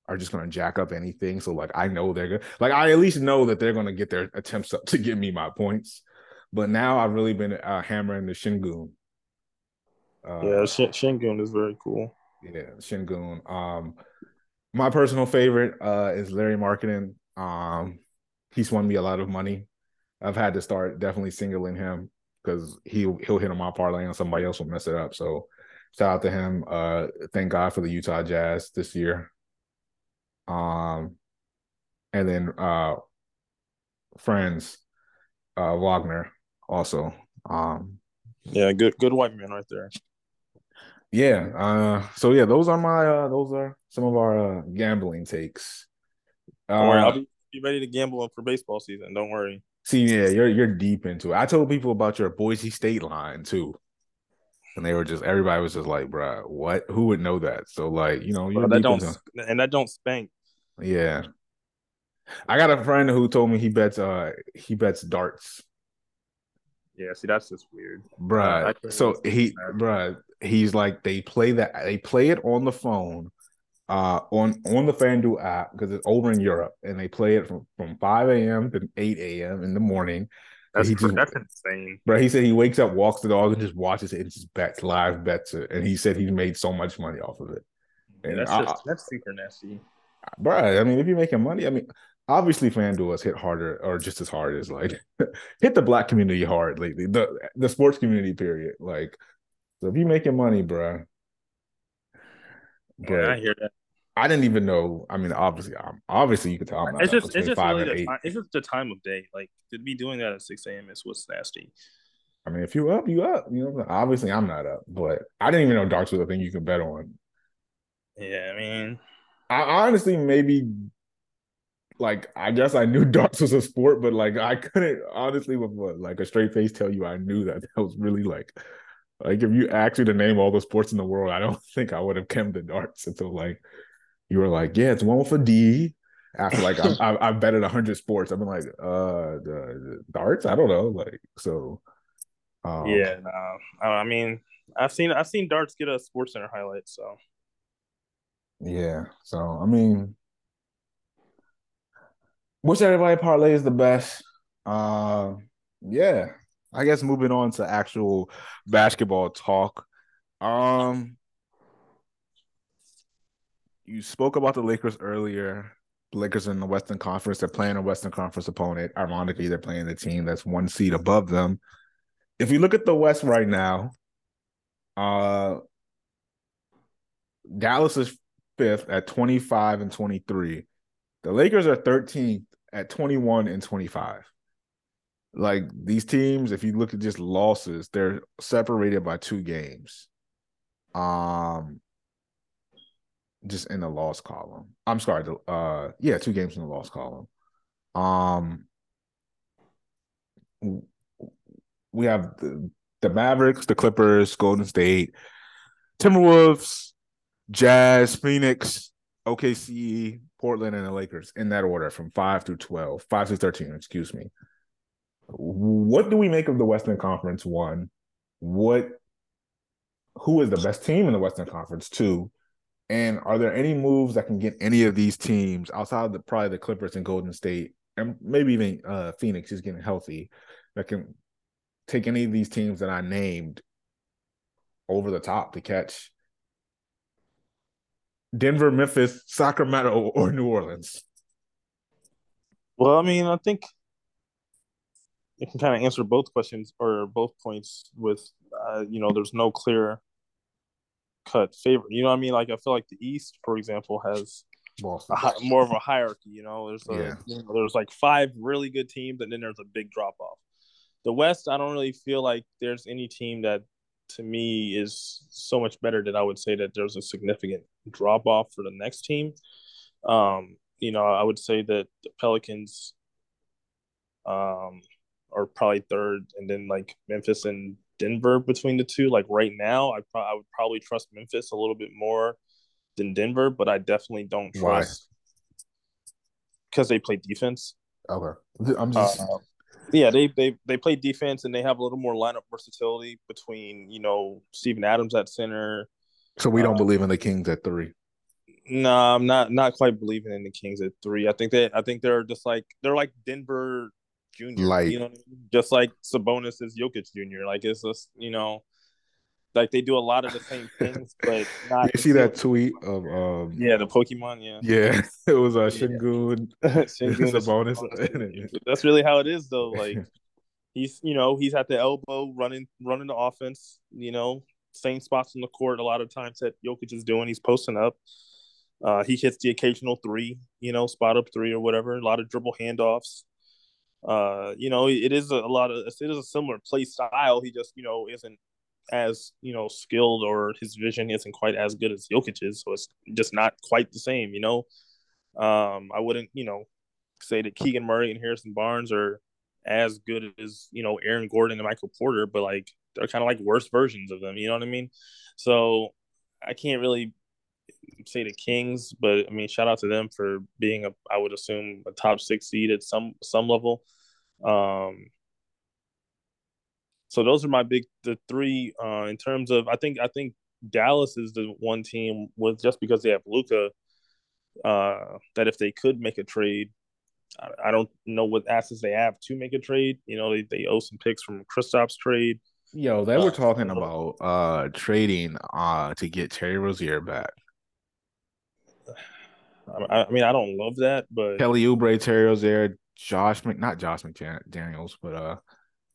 [0.08, 1.40] are just going to jack up anything.
[1.40, 2.44] So like I know they're good.
[2.60, 5.18] Like I at least know that they're going to get their attempts up to give
[5.18, 6.02] me my points.
[6.52, 8.92] But now I've really been uh, hammering the Sengun.
[10.28, 12.16] Uh, yeah, Sh- Sengun is very cool.
[12.44, 13.50] Yeah, Sengun.
[13.50, 13.96] Um,
[14.74, 17.16] my personal favorite uh, is Lauri Markkanen.
[17.36, 18.00] Um,
[18.52, 19.66] he's won me a lot of money.
[20.22, 22.10] I've had to start definitely singling him
[22.44, 25.16] because he'll he'll hit on my parlay and somebody else will mess it up.
[25.16, 25.48] So
[25.98, 26.64] shout out to him.
[26.68, 29.32] Uh, thank God for the Utah Jazz this year.
[30.48, 31.16] Um,
[32.12, 32.96] and then uh,
[34.18, 34.78] Franz,
[35.58, 36.32] uh, Wagner
[36.68, 37.14] also.
[37.50, 38.00] Um,
[38.44, 39.90] yeah, good good white man right there.
[41.12, 41.50] Yeah.
[41.56, 45.88] Uh, so yeah, those are my uh, those are some of our uh, gambling takes.
[46.68, 49.14] Don't worry, I'll uh, be, be ready to gamble for baseball season.
[49.14, 49.62] Don't worry.
[49.84, 51.38] See, yeah, you're you're deep into it.
[51.38, 53.76] I told people about your Boise State line too.
[54.76, 56.86] And they were just everybody was just like, bro, what?
[56.90, 57.70] Who would know that?
[57.70, 59.20] So like, you know, you that don't into...
[59.48, 60.30] and that don't spank.
[60.82, 61.24] Yeah.
[62.48, 65.62] I got a friend who told me he bets uh he bets darts.
[66.96, 68.04] Yeah, see that's just weird.
[68.20, 68.74] Bruh.
[68.84, 73.32] Uh, so he bruh, he's like they play that they play it on the phone
[73.90, 77.48] uh on on the FanDuel app because it's over in Europe and they play it
[77.48, 78.72] from, from 5 a.m.
[78.72, 79.64] to 8 a.m.
[79.64, 80.30] in the morning.
[80.74, 82.00] That's he just, that's insane.
[82.06, 84.52] Bro, he said he wakes up, walks the dog, and just watches it and just
[84.54, 85.72] bets live bets it.
[85.72, 87.64] And he said he's made so much money off of it.
[88.24, 89.80] And that's I, just that's super nasty.
[90.40, 91.88] Bro, I mean, if you're making money, I mean,
[92.28, 94.94] obviously FanDuel has hit harder or just as hard as like
[95.62, 97.06] hit the black community hard lately.
[97.06, 98.76] The the sports community, period.
[98.80, 99.18] Like,
[99.82, 101.04] so if you're making money, bro.
[103.00, 103.72] But yeah, I hear that.
[104.16, 105.06] I didn't even know.
[105.10, 106.88] I mean, obviously, I'm obviously you could tell.
[106.88, 109.28] I'm it's just it's just really the time, it's just the time of day.
[109.34, 110.90] Like to be doing that at six a.m.
[110.90, 111.72] is what's nasty.
[112.46, 113.48] I mean, if you up, you up.
[113.52, 116.42] You know, obviously I'm not up, but I didn't even know darts was a thing
[116.42, 117.14] you could bet on.
[118.18, 119.00] Yeah, I mean,
[119.50, 120.70] I honestly maybe
[122.00, 125.98] like I guess I knew darts was a sport, but like I couldn't honestly with
[125.98, 128.54] like a straight face tell you I knew that that was really like
[129.20, 131.62] like if you asked me to name all the sports in the world, I don't
[131.76, 133.62] think I would have come to darts until like
[134.30, 135.96] you were like, yeah, it's one with a D.
[136.38, 140.46] After like I've, I've betted hundred sports, I've been like, uh, the, the darts.
[140.46, 141.82] I don't know, like so.
[142.66, 144.40] Um, yeah, no, I mean,
[144.76, 147.18] I've seen I've seen darts get a Sports Center highlight, so.
[148.60, 150.16] Yeah, so I mean,
[152.62, 154.24] which everybody parlay is the best?
[154.66, 155.34] Uh,
[155.82, 156.30] yeah,
[156.74, 158.30] I guess moving on to actual
[158.68, 159.86] basketball talk.
[160.42, 161.18] Um,
[163.86, 165.72] you spoke about the Lakers earlier.
[166.12, 167.40] The Lakers in the Western Conference.
[167.40, 168.92] They're playing a Western Conference opponent.
[168.98, 171.60] Ironically, they're playing the team that's one seat above them.
[172.40, 173.92] If you look at the West right now,
[174.98, 175.58] uh,
[177.58, 178.18] Dallas is
[178.58, 180.66] fifth at 25 and 23.
[181.24, 184.24] The Lakers are 13th at 21 and 25.
[185.34, 190.08] Like these teams, if you look at just losses, they're separated by two games.
[190.94, 191.82] Um,
[193.48, 194.68] just in the loss column.
[194.86, 195.26] I'm sorry.
[195.48, 197.28] Uh, yeah, two games in the loss column.
[197.96, 198.66] Um,
[201.92, 202.70] we have the,
[203.02, 205.14] the Mavericks, the Clippers, Golden State,
[206.00, 206.94] Timberwolves,
[207.52, 208.92] Jazz, Phoenix,
[209.28, 213.74] OKC, Portland, and the Lakers in that order from five through 12, five through 13,
[213.76, 214.32] excuse me.
[215.36, 217.46] What do we make of the Western Conference?
[217.46, 217.90] One,
[218.40, 218.88] what,
[220.16, 221.90] who is the best team in the Western Conference?
[221.90, 222.32] Two,
[222.90, 226.20] and are there any moves that can get any of these teams outside of the
[226.20, 230.30] probably the Clippers and Golden State, and maybe even uh, Phoenix is getting healthy,
[230.76, 231.16] that can
[231.88, 233.62] take any of these teams that I named
[234.88, 236.12] over the top to catch
[238.36, 241.04] Denver, Memphis, Sacramento, or New Orleans?
[242.78, 243.64] Well, I mean, I think
[245.44, 248.32] you can kind of answer both questions or both points with,
[248.66, 250.00] uh, you know, there's no clear
[251.26, 251.92] cut favorite.
[251.92, 252.32] You know what I mean?
[252.32, 254.46] Like I feel like the East, for example, has
[255.12, 256.30] high, more of a hierarchy.
[256.30, 257.16] You know, there's a, yeah.
[257.26, 260.38] you know, there's like five really good teams, and then there's a big drop off.
[261.04, 263.64] The West, I don't really feel like there's any team that
[264.12, 268.28] to me is so much better that I would say that there's a significant drop
[268.28, 269.34] off for the next team.
[270.08, 272.94] Um, you know, I would say that the Pelicans
[274.26, 274.82] um,
[275.36, 279.10] are probably third, and then like Memphis and Denver between the two.
[279.10, 282.36] Like right now, I, pro- I would probably trust Memphis a little bit more
[282.98, 285.08] than Denver, but I definitely don't trust
[286.70, 287.76] because they play defense.
[288.10, 288.40] Okay,
[288.78, 289.20] I'm just.
[289.20, 289.38] Uh,
[289.92, 293.92] yeah, they they they play defense and they have a little more lineup versatility between
[293.92, 295.88] you know Steven Adams at center.
[296.38, 297.94] So we don't uh, believe in the Kings at three.
[298.70, 301.28] No, I'm not not quite believing in the Kings at three.
[301.28, 303.92] I think that I think they're just like they're like Denver
[304.34, 305.50] Junior, like you know, I mean?
[305.52, 307.46] just like Sabonis is Jokic Junior.
[307.46, 308.64] Like it's just you know,
[309.56, 311.92] like they do a lot of the same things, but not.
[311.94, 315.70] You see that tweet of um yeah the Pokemon yeah yeah it was a uh,
[315.70, 316.70] Sengun yeah.
[316.84, 317.32] Sengun
[317.78, 318.60] Sabonis.
[318.66, 319.70] That's really how it is though.
[319.70, 319.98] Like
[320.74, 323.80] he's you know he's at the elbow running running the offense.
[323.92, 324.44] You know
[324.74, 327.28] same spots on the court a lot of times that Jokic is doing.
[327.28, 327.96] He's posting up.
[328.84, 331.96] Uh, he hits the occasional three, you know, spot up three or whatever.
[331.96, 333.24] A lot of dribble handoffs
[334.06, 337.42] uh, you know, it is a, a, lot of it is a similar play style.
[337.42, 338.38] He just, you know, isn't
[338.92, 342.90] as you know skilled or his vision isn't quite as good as Jokic's, so it's
[343.14, 344.34] just not quite the same.
[344.34, 344.58] You know,
[345.38, 346.66] um, I wouldn't, you know,
[347.22, 349.22] say that Keegan Murray and Harrison Barnes are
[349.66, 353.28] as good as you know Aaron Gordon and Michael Porter, but like they're kind of
[353.28, 354.38] like worse versions of them.
[354.38, 354.90] You know what I mean?
[355.38, 355.90] So
[356.46, 357.14] I can't really
[358.06, 361.34] say the Kings, but I mean, shout out to them for being a, I would
[361.34, 363.82] assume, a top six seed at some some level.
[364.44, 365.08] Um,
[367.10, 370.34] so those are my big the three uh, in terms of I think I think
[370.70, 373.70] Dallas is the one team with just because they have Luka
[374.64, 376.70] uh, that if they could make a trade,
[377.40, 379.98] I, I, don't know what assets they have to make a trade.
[380.06, 382.40] You know, they, they owe some picks from Kristaps trade.
[382.72, 387.30] Yo, they were uh, talking about uh trading uh to get Terry Rozier back.
[389.90, 393.78] I, I mean, I don't love that, but Kelly Oubre, Terry Rozier, Josh Mc, not
[393.78, 395.36] Josh McDaniels, but uh,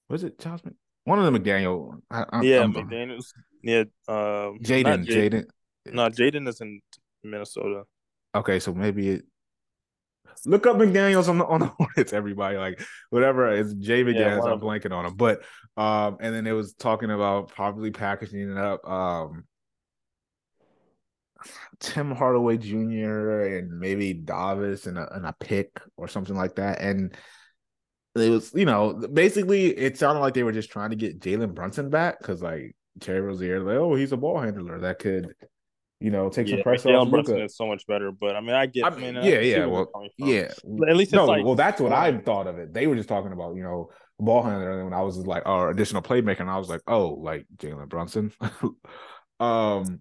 [0.08, 0.74] was it Josh Mc,
[1.04, 2.00] one of them McDaniel?
[2.10, 3.26] I, I, yeah, I'm, McDaniels.
[3.62, 5.44] Yeah, um, Jaden, Jaden.
[5.86, 6.80] No, Jaden is in
[7.22, 7.82] Minnesota.
[8.34, 9.24] Okay, so maybe it.
[10.44, 12.56] Look up McDaniels on the on the Hornets, everybody.
[12.56, 15.14] Like whatever it's Jay McDaniels, yeah, I'm blanking on him.
[15.14, 15.42] But
[15.76, 18.88] um, and then it was talking about probably packaging it up.
[18.88, 19.44] Um,
[21.80, 23.42] Tim Hardaway Jr.
[23.42, 26.80] and maybe Davis and a, and a pick or something like that.
[26.80, 27.14] And
[28.14, 31.54] it was, you know, basically it sounded like they were just trying to get Jalen
[31.54, 35.34] Brunson back because like Terry Rozier, like, oh, he's a ball handler that could,
[36.00, 38.10] you know, take yeah, some pressure Jalen Brunson is so much better.
[38.10, 40.50] But I mean, I get, I mean, yeah, yeah, well, yeah.
[40.88, 42.72] At least no, like, well, that's what I thought of it.
[42.72, 45.70] They were just talking about, you know, ball handler, and when I was like, our
[45.70, 48.32] additional playmaker, and I was like, oh, like Jalen Brunson.
[49.40, 50.00] um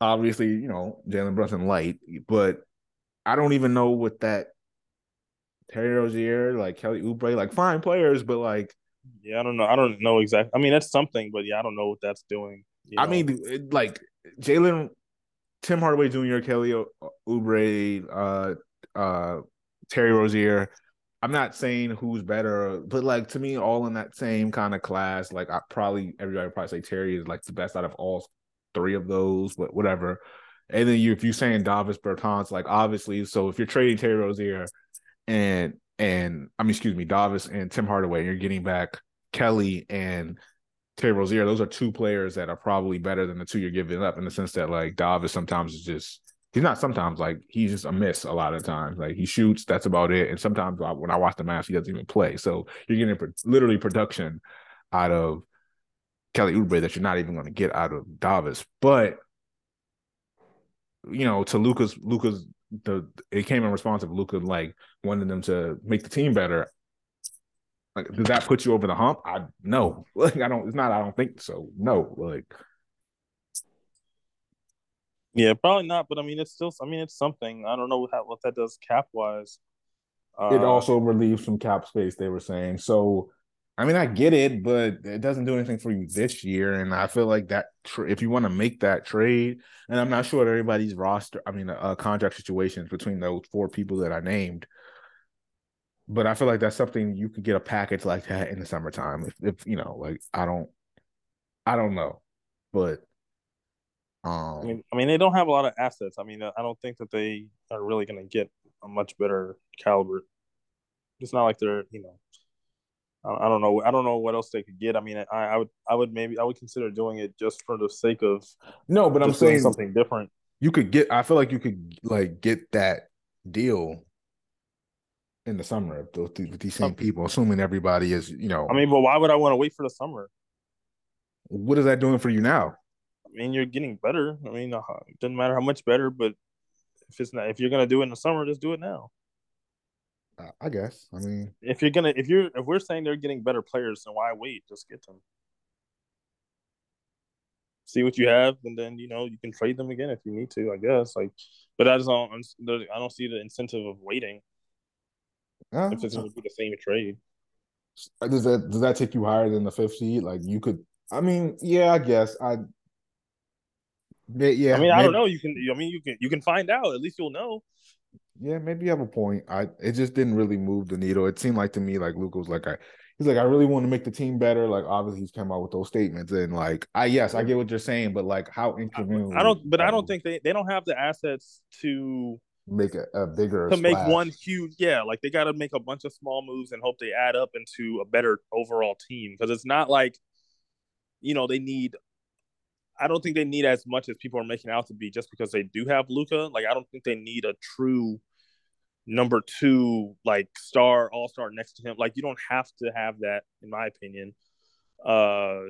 [0.00, 2.60] obviously, you know, Jalen Brunson light, but
[3.26, 4.48] I don't even know what that
[5.72, 8.74] Terry Rozier, like Kelly Oubre, like fine players, but like
[9.22, 9.64] yeah, I don't know.
[9.64, 10.50] I don't know exactly.
[10.54, 12.64] I mean, that's something, but yeah, I don't know what that's doing.
[12.98, 13.10] I know?
[13.10, 14.00] mean, like
[14.40, 14.88] Jalen,
[15.62, 16.74] Tim Hardaway Jr., Kelly
[17.28, 19.40] Oubre, uh, uh,
[19.90, 20.70] Terry Rozier.
[21.22, 24.80] I'm not saying who's better, but like to me, all in that same kind of
[24.80, 25.32] class.
[25.32, 28.26] Like I probably everybody would probably say Terry is like the best out of all
[28.74, 30.20] three of those, but whatever.
[30.68, 34.14] And then you, if you're saying Davis Bertans, like obviously, so if you're trading Terry
[34.14, 34.66] Rozier
[35.26, 39.00] and and I mean, excuse me, Davis and Tim Hardaway, you're getting back
[39.32, 40.38] Kelly and
[40.96, 41.44] Terry Rozier.
[41.44, 44.24] Those are two players that are probably better than the two you're giving up in
[44.24, 46.20] the sense that like Davis sometimes is just
[46.52, 48.98] he's not sometimes like he's just a miss a lot of times.
[48.98, 50.30] Like he shoots, that's about it.
[50.30, 52.36] And sometimes when I watch the match, he doesn't even play.
[52.36, 54.40] So you're getting literally production
[54.92, 55.42] out of
[56.34, 58.64] Kelly Oubre that you're not even going to get out of Davis.
[58.80, 59.18] But
[61.10, 62.46] you know, to Luka's Luka's
[62.84, 66.68] the it came in response of Luka like wanting them to make the team better.
[67.96, 69.20] Like, does that put you over the hump?
[69.24, 70.66] I no, like I don't.
[70.66, 70.92] It's not.
[70.92, 71.68] I don't think so.
[71.76, 72.52] No, like.
[75.32, 76.06] Yeah, probably not.
[76.08, 76.72] But I mean, it's still.
[76.80, 77.64] I mean, it's something.
[77.66, 79.58] I don't know what, what that does cap wise.
[80.40, 82.16] Uh, it also relieves some cap space.
[82.16, 83.30] They were saying so.
[83.80, 86.74] I mean, I get it, but it doesn't do anything for you this year.
[86.74, 90.10] And I feel like that tra- if you want to make that trade, and I'm
[90.10, 94.20] not sure everybody's roster, I mean, uh, contract situations between those four people that I
[94.20, 94.66] named,
[96.08, 98.66] but I feel like that's something you could get a package like that in the
[98.66, 99.24] summertime.
[99.24, 100.68] If, if you know, like I don't,
[101.64, 102.20] I don't know,
[102.74, 102.98] but
[104.24, 106.16] um, I mean, I mean, they don't have a lot of assets.
[106.18, 108.50] I mean, I don't think that they are really going to get
[108.84, 110.26] a much better caliber.
[111.18, 112.18] It's not like they're, you know,
[113.24, 113.82] I don't know.
[113.84, 114.96] I don't know what else they could get.
[114.96, 117.76] I mean, I, I would, I would maybe, I would consider doing it just for
[117.76, 118.46] the sake of
[118.88, 120.30] no, but I'm saying something different.
[120.60, 121.12] You could get.
[121.12, 123.08] I feel like you could like get that
[123.50, 124.04] deal
[125.46, 128.66] in the summer with these same people, assuming everybody is, you know.
[128.70, 130.30] I mean, but why would I want to wait for the summer?
[131.48, 132.74] What is that doing for you now?
[133.26, 134.38] I mean, you're getting better.
[134.46, 136.32] I mean, uh, it doesn't matter how much better, but
[137.08, 139.10] if it's not, if you're gonna do it in the summer, just do it now.
[140.60, 141.08] I guess.
[141.14, 144.14] I mean, if you're gonna, if you're, if we're saying they're getting better players, then
[144.14, 144.64] why wait?
[144.68, 145.16] Just get them.
[147.86, 150.32] See what you have, and then you know you can trade them again if you
[150.32, 150.72] need to.
[150.72, 151.16] I guess.
[151.16, 151.30] Like,
[151.76, 152.32] but I just don't.
[152.94, 154.40] I don't see the incentive of waiting.
[155.72, 157.16] Uh, if it's to be the same trade.
[158.20, 160.22] Does that does that take you higher than the fifth seed?
[160.22, 160.84] Like you could.
[161.10, 162.58] I mean, yeah, I guess I.
[164.32, 164.90] Yeah, I mean, maybe.
[164.92, 165.26] I don't know.
[165.26, 165.56] You can.
[165.70, 166.16] I mean, you can.
[166.20, 166.94] You can find out.
[166.94, 167.62] At least you'll know
[168.40, 169.44] yeah, maybe you have a point.
[169.48, 171.26] I it just didn't really move the needle.
[171.26, 172.76] It seemed like to me like Luka was like I
[173.18, 174.66] he's like I really want to make the team better.
[174.66, 177.70] Like obviously he's come out with those statements and like I yes I get what
[177.70, 179.36] you're saying, but like how incremental.
[179.36, 183.04] I don't, but I don't think they they don't have the assets to make a,
[183.14, 183.92] a bigger to splash.
[183.92, 186.80] make one huge yeah like they got to make a bunch of small moves and
[186.82, 190.16] hope they add up into a better overall team because it's not like
[191.20, 191.94] you know they need
[192.98, 195.30] I don't think they need as much as people are making out to be just
[195.30, 196.50] because they do have Luka.
[196.52, 198.20] Like I don't think they need a true
[199.10, 201.96] number two like star all star next to him.
[201.98, 204.34] Like you don't have to have that, in my opinion,
[205.04, 205.60] uh,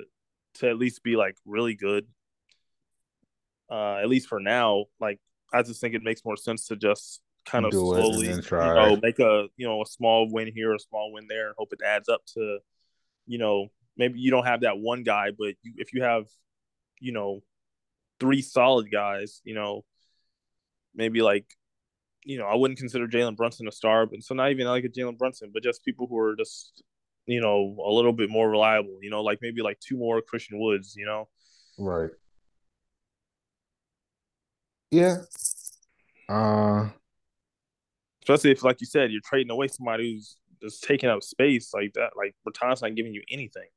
[0.54, 2.06] to at least be like really good.
[3.70, 5.18] Uh, at least for now, like
[5.52, 8.98] I just think it makes more sense to just kind of Do slowly, you know,
[9.02, 11.80] make a you know a small win here, a small win there, and hope it
[11.84, 12.58] adds up to,
[13.26, 16.26] you know, maybe you don't have that one guy, but you, if you have,
[17.00, 17.40] you know,
[18.18, 19.84] three solid guys, you know,
[20.94, 21.46] maybe like
[22.24, 24.88] you know, I wouldn't consider Jalen Brunson a star, but so not even like a
[24.88, 26.82] Jalen Brunson, but just people who are just,
[27.26, 30.58] you know, a little bit more reliable, you know, like maybe like two more Christian
[30.58, 31.28] Woods, you know?
[31.78, 32.10] Right.
[34.90, 35.18] Yeah.
[36.28, 36.90] Uh
[38.22, 41.92] especially if like you said, you're trading away somebody who's just taking up space like
[41.94, 43.68] that, like Bertans not giving you anything.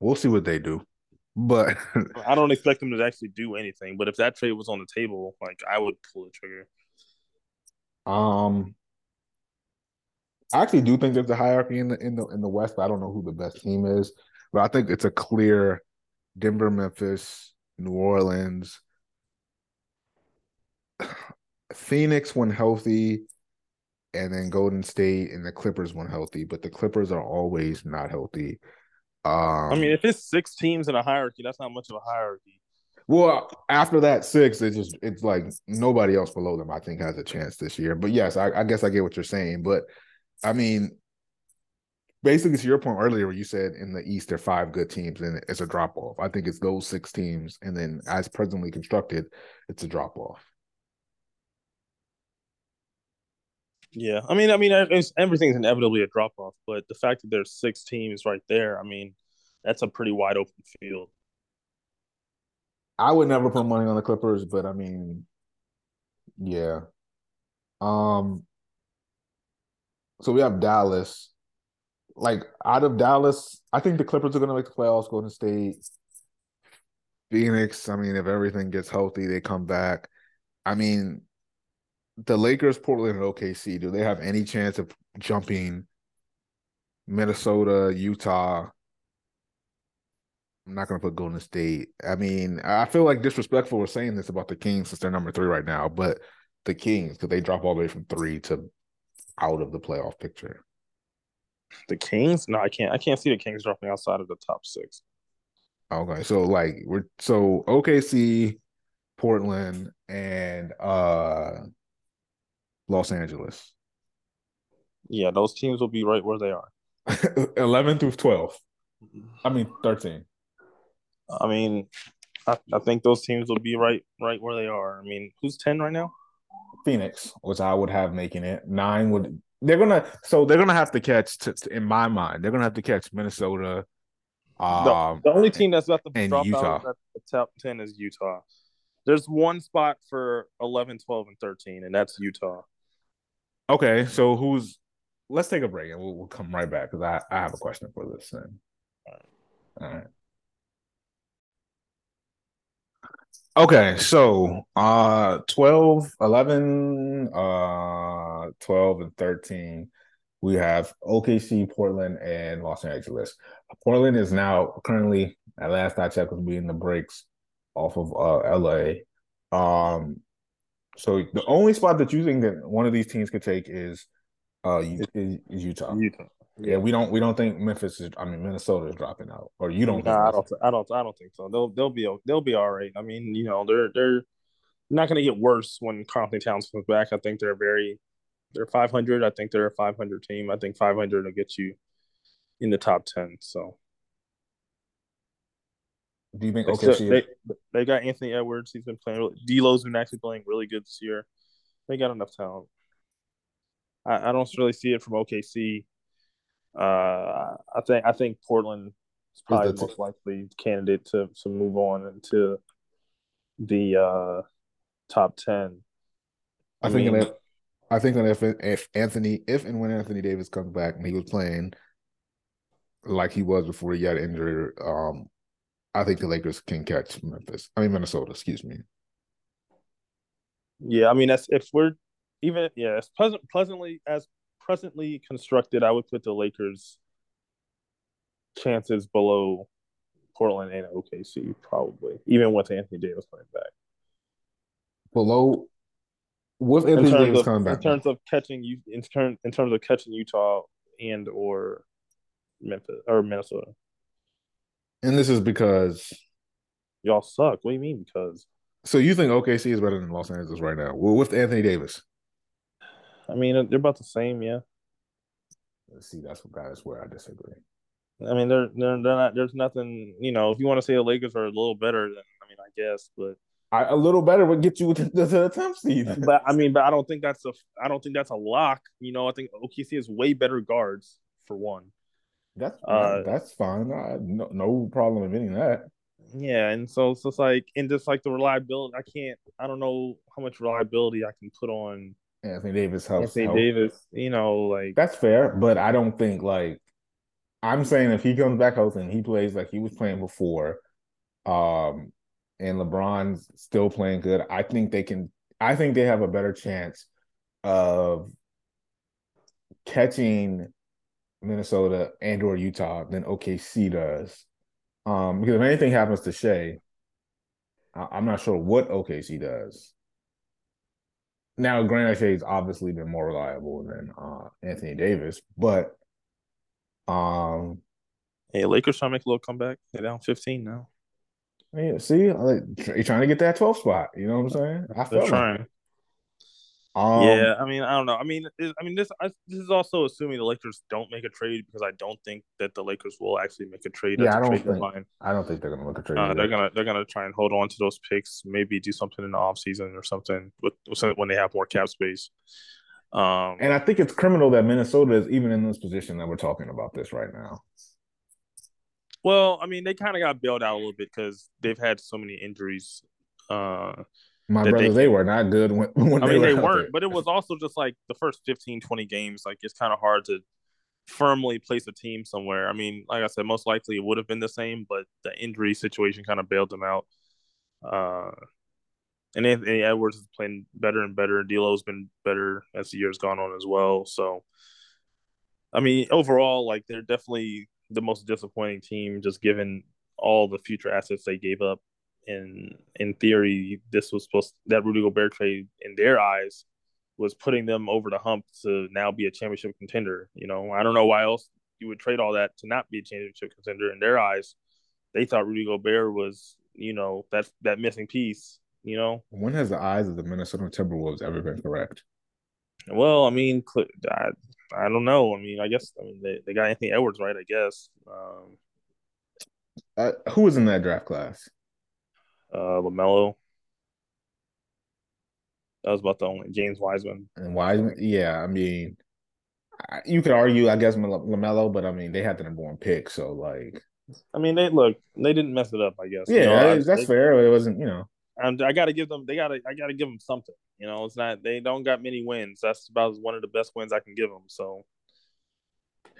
[0.00, 0.84] We'll see what they do.
[1.40, 1.78] But
[2.26, 3.96] I don't expect them to actually do anything.
[3.96, 6.66] But if that trade was on the table, like I would pull the trigger.
[8.06, 8.74] Um,
[10.52, 12.82] I actually do think there's a hierarchy in the in the in the West, but
[12.82, 14.12] I don't know who the best team is.
[14.52, 15.80] But I think it's a clear
[16.36, 18.80] Denver, Memphis, New Orleans,
[21.72, 23.26] Phoenix when healthy,
[24.12, 26.42] and then Golden State and the Clippers when healthy.
[26.42, 28.58] But the Clippers are always not healthy.
[29.24, 32.00] Um, I mean, if it's six teams in a hierarchy, that's not much of a
[32.00, 32.60] hierarchy.
[33.08, 36.70] Well, after that six, it's just it's like nobody else below them.
[36.70, 37.94] I think has a chance this year.
[37.94, 39.62] But yes, I, I guess I get what you're saying.
[39.62, 39.84] But
[40.44, 40.90] I mean,
[42.22, 44.90] basically to your point earlier, where you said in the East there are five good
[44.90, 46.18] teams and it's a drop off.
[46.18, 49.26] I think it's those six teams, and then as presently constructed,
[49.68, 50.44] it's a drop off.
[53.92, 57.52] Yeah, I mean, I mean, everything's inevitably a drop off, but the fact that there's
[57.52, 59.14] six teams right there, I mean,
[59.64, 61.08] that's a pretty wide open field.
[62.98, 65.24] I would never put money on the Clippers, but I mean,
[66.38, 66.80] yeah.
[67.80, 68.44] Um.
[70.22, 71.30] So we have Dallas.
[72.16, 75.08] Like out of Dallas, I think the Clippers are going to make the playoffs.
[75.08, 75.76] Golden State,
[77.30, 77.88] Phoenix.
[77.88, 80.08] I mean, if everything gets healthy, they come back.
[80.66, 81.22] I mean,
[82.26, 85.86] the Lakers, Portland, and OKC, do they have any chance of jumping
[87.06, 88.68] Minnesota, Utah?
[90.66, 91.88] I'm not going to put Golden State.
[92.06, 95.32] I mean, I feel like disrespectful for saying this about the Kings since they're number
[95.32, 96.20] three right now, but
[96.64, 98.70] the Kings, because they drop all the way from three to
[99.40, 100.64] out of the playoff picture.
[101.88, 102.48] The Kings?
[102.48, 102.92] No, I can't.
[102.92, 105.02] I can't see the Kings dropping outside of the top six.
[105.90, 108.58] Okay, so like we're so OKC,
[109.16, 111.60] Portland, and uh
[112.88, 113.72] Los Angeles.
[115.08, 116.68] Yeah, those teams will be right where they are.
[117.56, 118.56] 11 through 12.
[119.44, 120.24] I mean 13.
[121.40, 121.86] I mean,
[122.46, 124.98] I, I think those teams will be right right where they are.
[124.98, 126.12] I mean, who's 10 right now?
[126.84, 128.66] Phoenix, which I would have making it.
[128.66, 132.42] Nine would they're gonna so they're gonna have to catch to, to, in my mind,
[132.42, 133.84] they're gonna have to catch Minnesota.
[134.60, 136.76] Um, the, the only team that's got the drop Utah.
[136.76, 138.40] out at the top 10 is Utah.
[139.06, 142.62] There's one spot for 11, 12, and 13, and that's Utah.
[143.68, 144.78] Okay, so who's
[145.28, 147.58] let's take a break and we'll, we'll come right back because I, I have a
[147.58, 148.58] question for this thing.
[149.80, 150.06] All right.
[153.56, 159.90] Okay, so uh 12, 11, uh 12 and 13
[160.40, 163.34] we have OKC, Portland, and Los Angeles.
[163.82, 167.24] Portland is now currently, at last I checked, was being the breaks
[167.74, 168.94] off of uh LA.
[169.52, 170.20] Um
[170.98, 174.06] so the only spot that you think that one of these teams could take is
[174.64, 175.94] uh is, is Utah.
[175.94, 176.24] Utah.
[176.60, 178.10] Yeah, we don't we don't think Memphis is.
[178.16, 180.04] I mean, Minnesota is dropping out, or you don't.
[180.04, 180.52] Nah, I don't.
[180.60, 180.90] I don't.
[180.92, 181.48] I don't think so.
[181.48, 182.90] They'll they'll be they'll be all right.
[182.96, 184.22] I mean, you know, they're they're
[184.90, 187.08] not going to get worse when Karl-Anthony Towns comes back.
[187.12, 188.00] I think they're very
[188.54, 189.22] they're 500.
[189.22, 190.50] I think they're a 500 team.
[190.50, 191.74] I think 500 will get you
[192.60, 193.36] in the top 10.
[193.40, 193.76] So.
[196.36, 197.08] Do you think OKC?
[197.08, 198.70] They, they got Anthony Edwards.
[198.72, 199.18] He's been playing.
[199.18, 201.26] Really, D'Lo's been actually playing really good this year.
[201.88, 202.66] They got enough talent.
[204.04, 205.84] I, I don't really see it from OKC.
[206.78, 208.92] Uh, I think I think Portland
[209.34, 212.58] is probably the most likely candidate to to move on into
[213.58, 214.42] the uh,
[215.08, 215.80] top ten.
[216.82, 217.34] I, I think mean, that
[217.90, 221.24] I think if if Anthony if and when Anthony Davis comes back and he was
[221.24, 221.72] playing
[223.04, 225.28] like he was before he got injured, um,
[225.94, 227.70] I think the Lakers can catch Memphis.
[227.76, 228.78] I mean Minnesota, excuse me.
[230.80, 231.92] Yeah, I mean that's if we're
[232.42, 234.26] even yeah, as pleasant pleasantly as
[234.60, 236.98] presently constructed, I would put the Lakers'
[238.62, 239.66] chances below
[240.36, 243.70] Portland and OKC, probably, even with Anthony Davis coming back.
[245.12, 245.66] Below
[246.60, 247.76] with Anthony Davis of, coming back.
[247.76, 250.62] In terms of catching you in terms in terms of catching Utah
[251.00, 251.84] and or
[252.60, 253.72] Memphis or Minnesota.
[255.02, 256.12] And this is because
[257.02, 257.60] y'all suck.
[257.62, 258.46] What do you mean because?
[258.84, 260.94] So you think OKC is better than Los Angeles right now?
[260.94, 262.02] Well, with Anthony Davis.
[263.28, 264.60] I mean, uh, they're about the same, yeah.
[265.92, 267.54] Let's see, that's what that's where I disagree.
[268.26, 269.34] I mean, they're they're, they're not.
[269.34, 270.14] There's nothing.
[270.20, 272.48] You know, if you want to say the Lakers are a little better, then I
[272.48, 273.36] mean, I guess, but
[273.70, 276.08] I, a little better would get you to the, the top seed.
[276.24, 277.52] But I mean, but I don't think that's a.
[277.82, 278.80] I don't think that's a lock.
[279.00, 281.84] You know, I think OKC has way better guards for one.
[282.58, 283.92] That's uh, that's fine.
[283.92, 285.84] I, no, no problem admitting that.
[286.34, 289.38] Yeah, and so it's just like, and just like the reliability, I can't.
[289.58, 293.36] I don't know how much reliability I can put on Anthony Davis helps.
[293.36, 293.72] Anthony.
[293.72, 296.80] Davis, you know, like that's fair, but I don't think like
[297.62, 300.78] I'm saying if he comes back healthy and he plays like he was playing before,
[301.46, 302.12] um,
[302.60, 305.30] and LeBron's still playing good, I think they can.
[305.60, 307.06] I think they have a better chance
[307.64, 308.30] of
[309.84, 310.68] catching
[311.42, 314.44] Minnesota and or Utah than OKC does.
[315.06, 316.78] Um, because if anything happens to Shai,
[317.94, 319.92] I- am not sure what OKC does.
[321.56, 325.96] Now, Grant Shai's obviously been more reliable than uh, Anthony Davis, but
[327.08, 327.78] um,
[328.52, 329.78] hey, Lakers trying to make a little comeback.
[329.92, 330.88] They're down 15 now.
[331.74, 334.10] Yeah, see, like, you're trying to get that 12 spot.
[334.16, 334.86] You know what I'm saying?
[334.96, 335.58] I feel trying.
[335.58, 335.68] Like.
[336.98, 338.16] Um, yeah, I mean, I don't know.
[338.16, 341.28] I mean, I mean, this I, this is also assuming the Lakers don't make a
[341.28, 344.18] trade because I don't think that the Lakers will actually make a trade.
[344.20, 345.06] Yeah, I don't think.
[345.20, 346.18] I don't think they're gonna make a trade.
[346.18, 348.42] Uh, they're gonna they're gonna try and hold on to those picks.
[348.44, 350.74] Maybe do something in the off season or something with
[351.14, 352.30] when they have more cap space.
[353.12, 356.36] Um, and I think it's criminal that Minnesota is even in this position that we're
[356.36, 357.60] talking about this right now.
[359.22, 362.00] Well, I mean, they kind of got bailed out a little bit because they've had
[362.00, 363.02] so many injuries.
[363.48, 364.02] Uh,
[364.48, 367.02] my brother, they, they, were not good when, when I mean, they, were weren't, but
[367.02, 369.42] it was also just like the first 15, 20 games.
[369.44, 370.40] Like it's kind of hard to
[371.06, 372.68] firmly place a team somewhere.
[372.68, 375.36] I mean, like I said, most likely it would have been the same, but the
[375.38, 377.06] injury situation kind of bailed them out.
[377.82, 378.30] Uh,
[379.36, 381.42] and Anthony Edwards is playing better and better.
[381.44, 384.06] D'Lo's been better as the years gone on as well.
[384.06, 384.44] So,
[385.72, 389.82] I mean, overall, like they're definitely the most disappointing team, just given
[390.16, 391.80] all the future assets they gave up
[392.28, 396.64] in in theory, this was supposed that Rudy Gobert trade in their eyes
[397.16, 400.28] was putting them over the hump to now be a championship contender.
[400.34, 401.48] You know, I don't know why else
[401.80, 404.54] you would trade all that to not be a championship contender in their eyes.
[405.14, 408.60] they thought Rudy Gobert was, you know, that that missing piece.
[408.84, 412.04] You know, when has the eyes of the Minnesota Timberwolves ever been correct?
[412.90, 413.64] Well, I mean,
[414.10, 414.28] I,
[414.74, 415.34] I don't know.
[415.34, 417.36] I mean, I guess I mean they, they got Anthony Edwards right.
[417.36, 417.88] I guess.
[418.06, 418.56] Um,
[419.96, 421.48] uh, who was in that draft class?
[422.52, 423.34] Uh, LaMelo.
[425.84, 427.28] That was about the only James Wiseman.
[427.36, 428.40] And Wiseman, yeah.
[428.40, 428.96] I mean,
[430.04, 433.10] you could argue, I guess, LaMelo, but I mean, they had the number one pick,
[433.10, 433.82] so like.
[434.34, 434.96] I mean, they look.
[435.16, 435.94] They didn't mess it up.
[436.00, 436.24] I guess.
[436.28, 437.46] Yeah, you know, that's I, fair.
[437.46, 438.08] It wasn't, you know.
[438.36, 439.24] And I got to give them.
[439.26, 439.60] They got to.
[439.66, 440.54] I got to give them something.
[440.78, 441.42] You know, it's not.
[441.42, 442.60] They don't got many wins.
[442.62, 444.44] That's about one of the best wins I can give them.
[444.46, 444.84] So,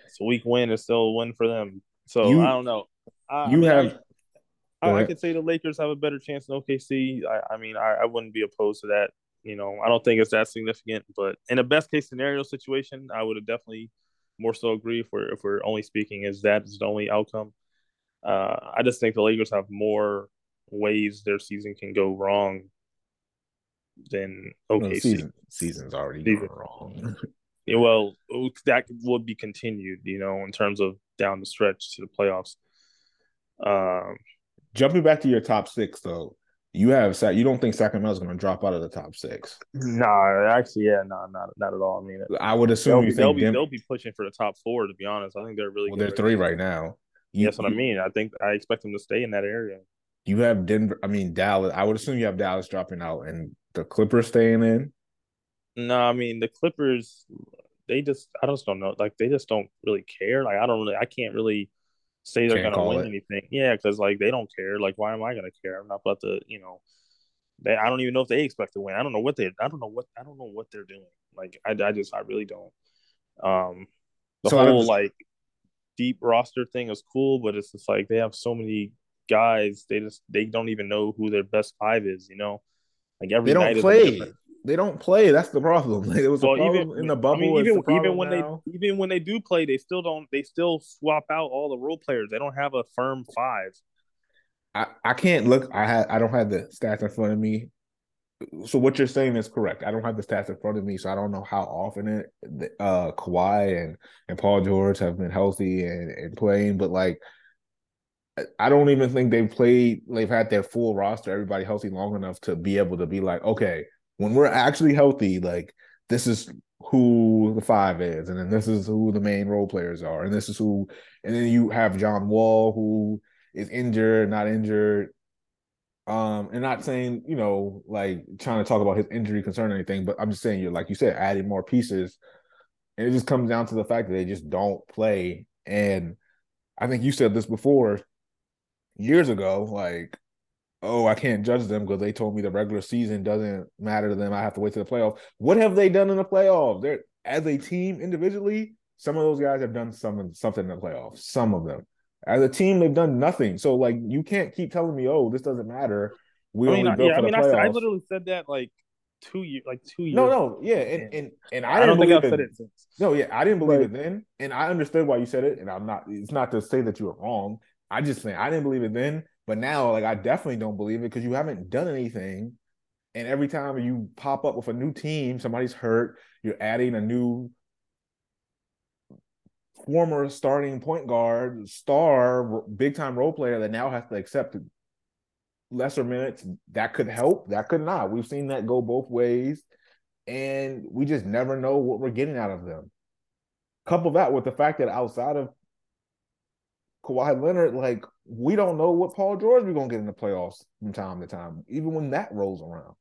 [0.04, 0.70] it's a weak win.
[0.70, 1.82] It's still a win for them.
[2.06, 2.84] So you, I don't know.
[3.28, 3.98] I, you I mean, have.
[4.80, 7.22] I, I, could say the Lakers have a better chance than OKC.
[7.26, 9.10] I, I mean, I, I wouldn't be opposed to that.
[9.42, 13.08] You know, I don't think it's that significant, but in a best case scenario situation,
[13.14, 13.90] I would have definitely
[14.38, 17.52] more so agree if we're if we're only speaking as that is the only outcome.
[18.24, 20.28] Uh, I just think the Lakers have more
[20.70, 22.62] ways their season can go wrong
[24.10, 24.80] than OKC.
[24.80, 26.48] No, season, season's already season.
[26.50, 27.16] wrong.
[27.66, 28.14] yeah, well,
[28.66, 32.56] that would be continued, you know, in terms of down the stretch to the playoffs.
[33.64, 34.16] Um,
[34.78, 36.36] Jumping back to your top six, though,
[36.72, 39.58] you have you don't think Sacramento's going to drop out of the top six?
[39.74, 42.00] No, nah, actually, yeah, no, nah, not not at all.
[42.00, 44.86] I mean, I would assume they'll, they'll be they'll be pushing for the top four.
[44.86, 45.90] To be honest, I think they're really.
[45.90, 46.94] Well, they're three right now.
[47.32, 47.98] You, That's what I mean.
[47.98, 49.78] I think I expect them to stay in that area.
[50.26, 51.00] You have Denver.
[51.02, 51.72] I mean Dallas.
[51.74, 54.92] I would assume you have Dallas dropping out and the Clippers staying in.
[55.74, 57.26] No, I mean the Clippers.
[57.88, 58.94] They just I just don't know.
[58.96, 60.44] Like they just don't really care.
[60.44, 60.96] Like I don't really.
[60.96, 61.70] I can't really
[62.32, 63.08] say they're Can't gonna win it.
[63.08, 63.48] anything.
[63.50, 64.78] Yeah, because like they don't care.
[64.78, 65.80] Like why am I gonna care?
[65.80, 66.40] I'm not about to.
[66.46, 66.80] You know.
[67.60, 68.94] They, I don't even know if they expect to win.
[68.94, 69.50] I don't know what they.
[69.60, 70.06] I don't know what.
[70.18, 71.02] I don't know what they're doing.
[71.36, 72.72] Like I, I just, I really don't.
[73.42, 73.86] Um,
[74.44, 75.12] the so whole like
[75.96, 78.92] deep roster thing is cool, but it's just like they have so many
[79.28, 79.84] guys.
[79.88, 82.28] They just they don't even know who their best five is.
[82.28, 82.62] You know,
[83.20, 84.20] like every they don't play.
[84.64, 85.30] They don't play.
[85.30, 86.04] That's the problem.
[86.08, 87.58] Like, it was well, even, in the bubble.
[87.58, 88.62] I mean, even even when now.
[88.66, 90.26] they even when they do play, they still don't.
[90.32, 92.28] They still swap out all the role players.
[92.30, 93.72] They don't have a firm five.
[94.74, 95.70] I, I can't look.
[95.72, 97.70] I had I don't have the stats in front of me.
[98.66, 99.82] So what you're saying is correct.
[99.84, 102.08] I don't have the stats in front of me, so I don't know how often
[102.08, 103.96] it uh Kawhi and
[104.28, 107.18] and Paul George have been healthy and, and playing, but like
[108.58, 110.02] I don't even think they've played.
[110.08, 113.42] They've had their full roster, everybody healthy long enough to be able to be like,
[113.42, 113.86] okay,
[114.18, 115.74] when we're actually healthy, like
[116.08, 116.50] this is
[116.80, 120.32] who the five is, and then this is who the main role players are, and
[120.32, 120.86] this is who,
[121.24, 123.20] and then you have John Wall who
[123.54, 125.08] is injured, not injured.
[126.06, 129.74] Um, and not saying, you know, like trying to talk about his injury concern or
[129.74, 132.16] anything, but I'm just saying you're like you said, adding more pieces.
[132.96, 135.44] And it just comes down to the fact that they just don't play.
[135.66, 136.16] And
[136.78, 138.00] I think you said this before
[138.96, 140.16] years ago, like,
[140.82, 144.14] oh, I can't judge them because they told me the regular season doesn't matter to
[144.14, 144.32] them.
[144.32, 145.18] I have to wait to the playoffs.
[145.38, 146.82] What have they done in the playoffs?
[146.82, 150.76] They're as a team individually, some of those guys have done some something in the
[150.76, 151.18] playoffs.
[151.18, 151.86] Some of them.
[152.26, 153.58] As a team, they've done nothing.
[153.58, 156.14] So like you can't keep telling me, oh, this doesn't matter.
[156.52, 157.54] We I mean, only built yeah, for I mean, the playoffs.
[157.54, 158.72] I, I literally said that like
[159.20, 160.16] two years, like two years.
[160.16, 162.70] No, no, yeah, and and, and I, I don't think I've it, said it since.
[162.98, 165.70] No, yeah, I didn't believe it then, and I understood why you said it, and
[165.70, 166.04] I'm not.
[166.08, 167.58] It's not to say that you were wrong.
[167.90, 171.00] I just think I didn't believe it then, but now, like, I definitely don't believe
[171.00, 172.52] it because you haven't done anything,
[173.14, 176.18] and every time you pop up with a new team, somebody's hurt.
[176.42, 177.50] You're adding a new
[179.86, 184.54] former starting point guard, star, big time role player that now has to accept
[185.70, 186.46] lesser minutes.
[186.72, 187.48] That could help.
[187.48, 188.10] That could not.
[188.10, 189.64] We've seen that go both ways,
[190.26, 192.90] and we just never know what we're getting out of them.
[193.86, 195.48] Couple that with the fact that outside of
[197.08, 200.64] Kawhi Leonard, like we don't know what Paul George we're gonna get in the playoffs
[200.80, 202.94] from time to time, even when that rolls around.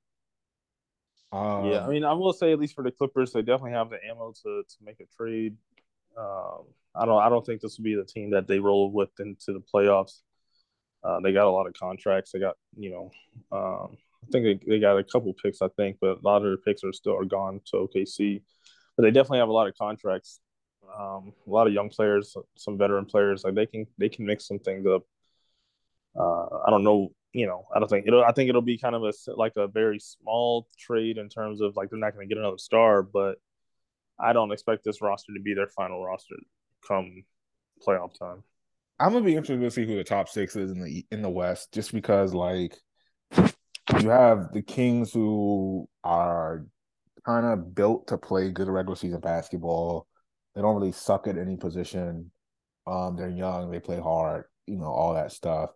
[1.34, 3.90] Um, yeah, I mean, I will say at least for the Clippers, they definitely have
[3.90, 5.58] the ammo to to make a trade
[6.18, 9.10] um, I don't I don't think this will be the team that they roll with
[9.20, 10.22] into the playoffs.
[11.04, 12.32] Uh, they got a lot of contracts.
[12.32, 13.12] They got you know,
[13.52, 15.62] um, I think they, they got a couple picks.
[15.62, 18.42] I think, but a lot of their picks are still are gone to OKC.
[18.96, 20.40] But they definitely have a lot of contracts.
[20.98, 23.44] Um, a lot of young players, some veteran players.
[23.44, 25.04] Like they can they can mix some things up.
[26.18, 27.12] Uh, I don't know.
[27.34, 28.24] You know, I don't think it'll.
[28.24, 31.76] I think it'll be kind of a like a very small trade in terms of
[31.76, 33.38] like they're not going to get another star, but
[34.20, 36.36] I don't expect this roster to be their final roster
[36.88, 37.24] come
[37.86, 38.44] playoff time.
[39.00, 41.30] I'm gonna be interested to see who the top six is in the in the
[41.30, 42.76] West, just because like
[44.02, 46.66] you have the Kings who are
[47.26, 50.07] kind of built to play good regular season basketball.
[50.58, 52.32] They don't really suck at any position.
[52.88, 55.70] Um, they're young, they play hard, you know, all that stuff.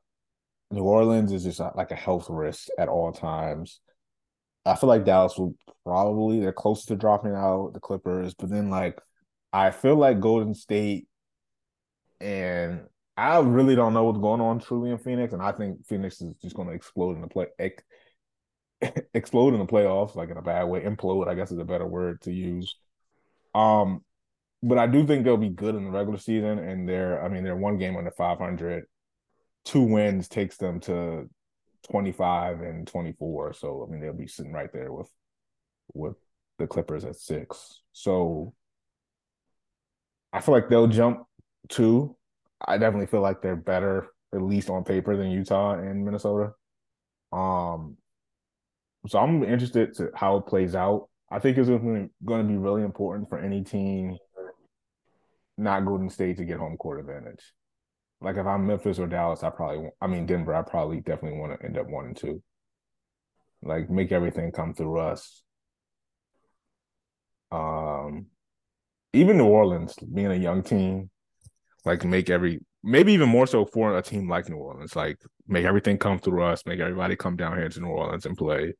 [0.71, 3.79] New Orleans is just like a health risk at all times.
[4.65, 5.53] I feel like Dallas will
[5.86, 8.99] probably they're close to dropping out the Clippers, but then like
[9.53, 11.07] I feel like Golden State
[12.19, 12.82] and
[13.15, 16.34] I really don't know what's going on truly in Phoenix, and I think Phoenix is
[16.41, 17.84] just going to explode in the play ex,
[19.13, 20.82] explode in the playoffs, like in a bad way.
[20.82, 22.75] Implode, I guess, is a better word to use.
[23.53, 24.03] Um,
[24.64, 27.43] but I do think they'll be good in the regular season, and they're I mean
[27.43, 28.86] they're one game under five hundred.
[29.66, 31.30] Two wins takes them to
[31.89, 35.09] twenty five and twenty four, so I mean they'll be sitting right there with
[35.93, 36.16] with
[36.57, 37.82] the Clippers at six.
[37.93, 38.53] So
[40.34, 41.26] I feel like they'll jump
[41.70, 42.16] two.
[42.66, 46.53] I definitely feel like they're better, at least on paper, than Utah and Minnesota.
[47.34, 47.97] Um,
[49.07, 51.09] so I'm interested to how it plays out.
[51.32, 54.18] I think it's going to be really important for any team,
[55.62, 57.53] not Golden State, to get home court advantage.
[58.20, 61.59] Like if I'm Memphis or Dallas, I probably, I mean Denver, I probably definitely want
[61.59, 62.41] to end up one and two.
[63.64, 65.43] Like make everything come through us.
[67.51, 68.28] Um,
[69.14, 71.09] even New Orleans, being a young team,
[71.84, 75.66] like make every maybe even more so for a team like New Orleans, like make
[75.66, 78.74] everything come through us, make everybody come down here to New Orleans and play.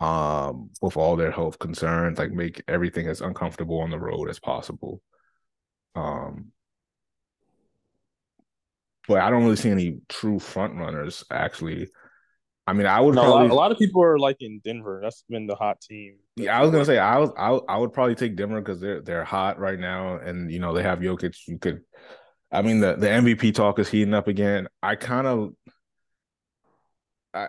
[0.00, 4.38] Um, with all their health concerns, like make everything as uncomfortable on the road as
[4.38, 5.02] possible.
[5.94, 6.52] Um,
[9.08, 11.88] but I don't really see any true front runners actually.
[12.66, 14.60] I mean, I would no, probably a, lot, a lot of people are like in
[14.62, 15.00] Denver.
[15.02, 16.18] That's been the hot team.
[16.36, 19.00] Yeah, I was gonna say I was I, I would probably take Denver because they're
[19.00, 21.36] they're hot right now, and you know they have Jokic.
[21.48, 21.80] You could,
[22.52, 24.68] I mean the the MVP talk is heating up again.
[24.82, 25.54] I kind of,
[27.34, 27.48] I,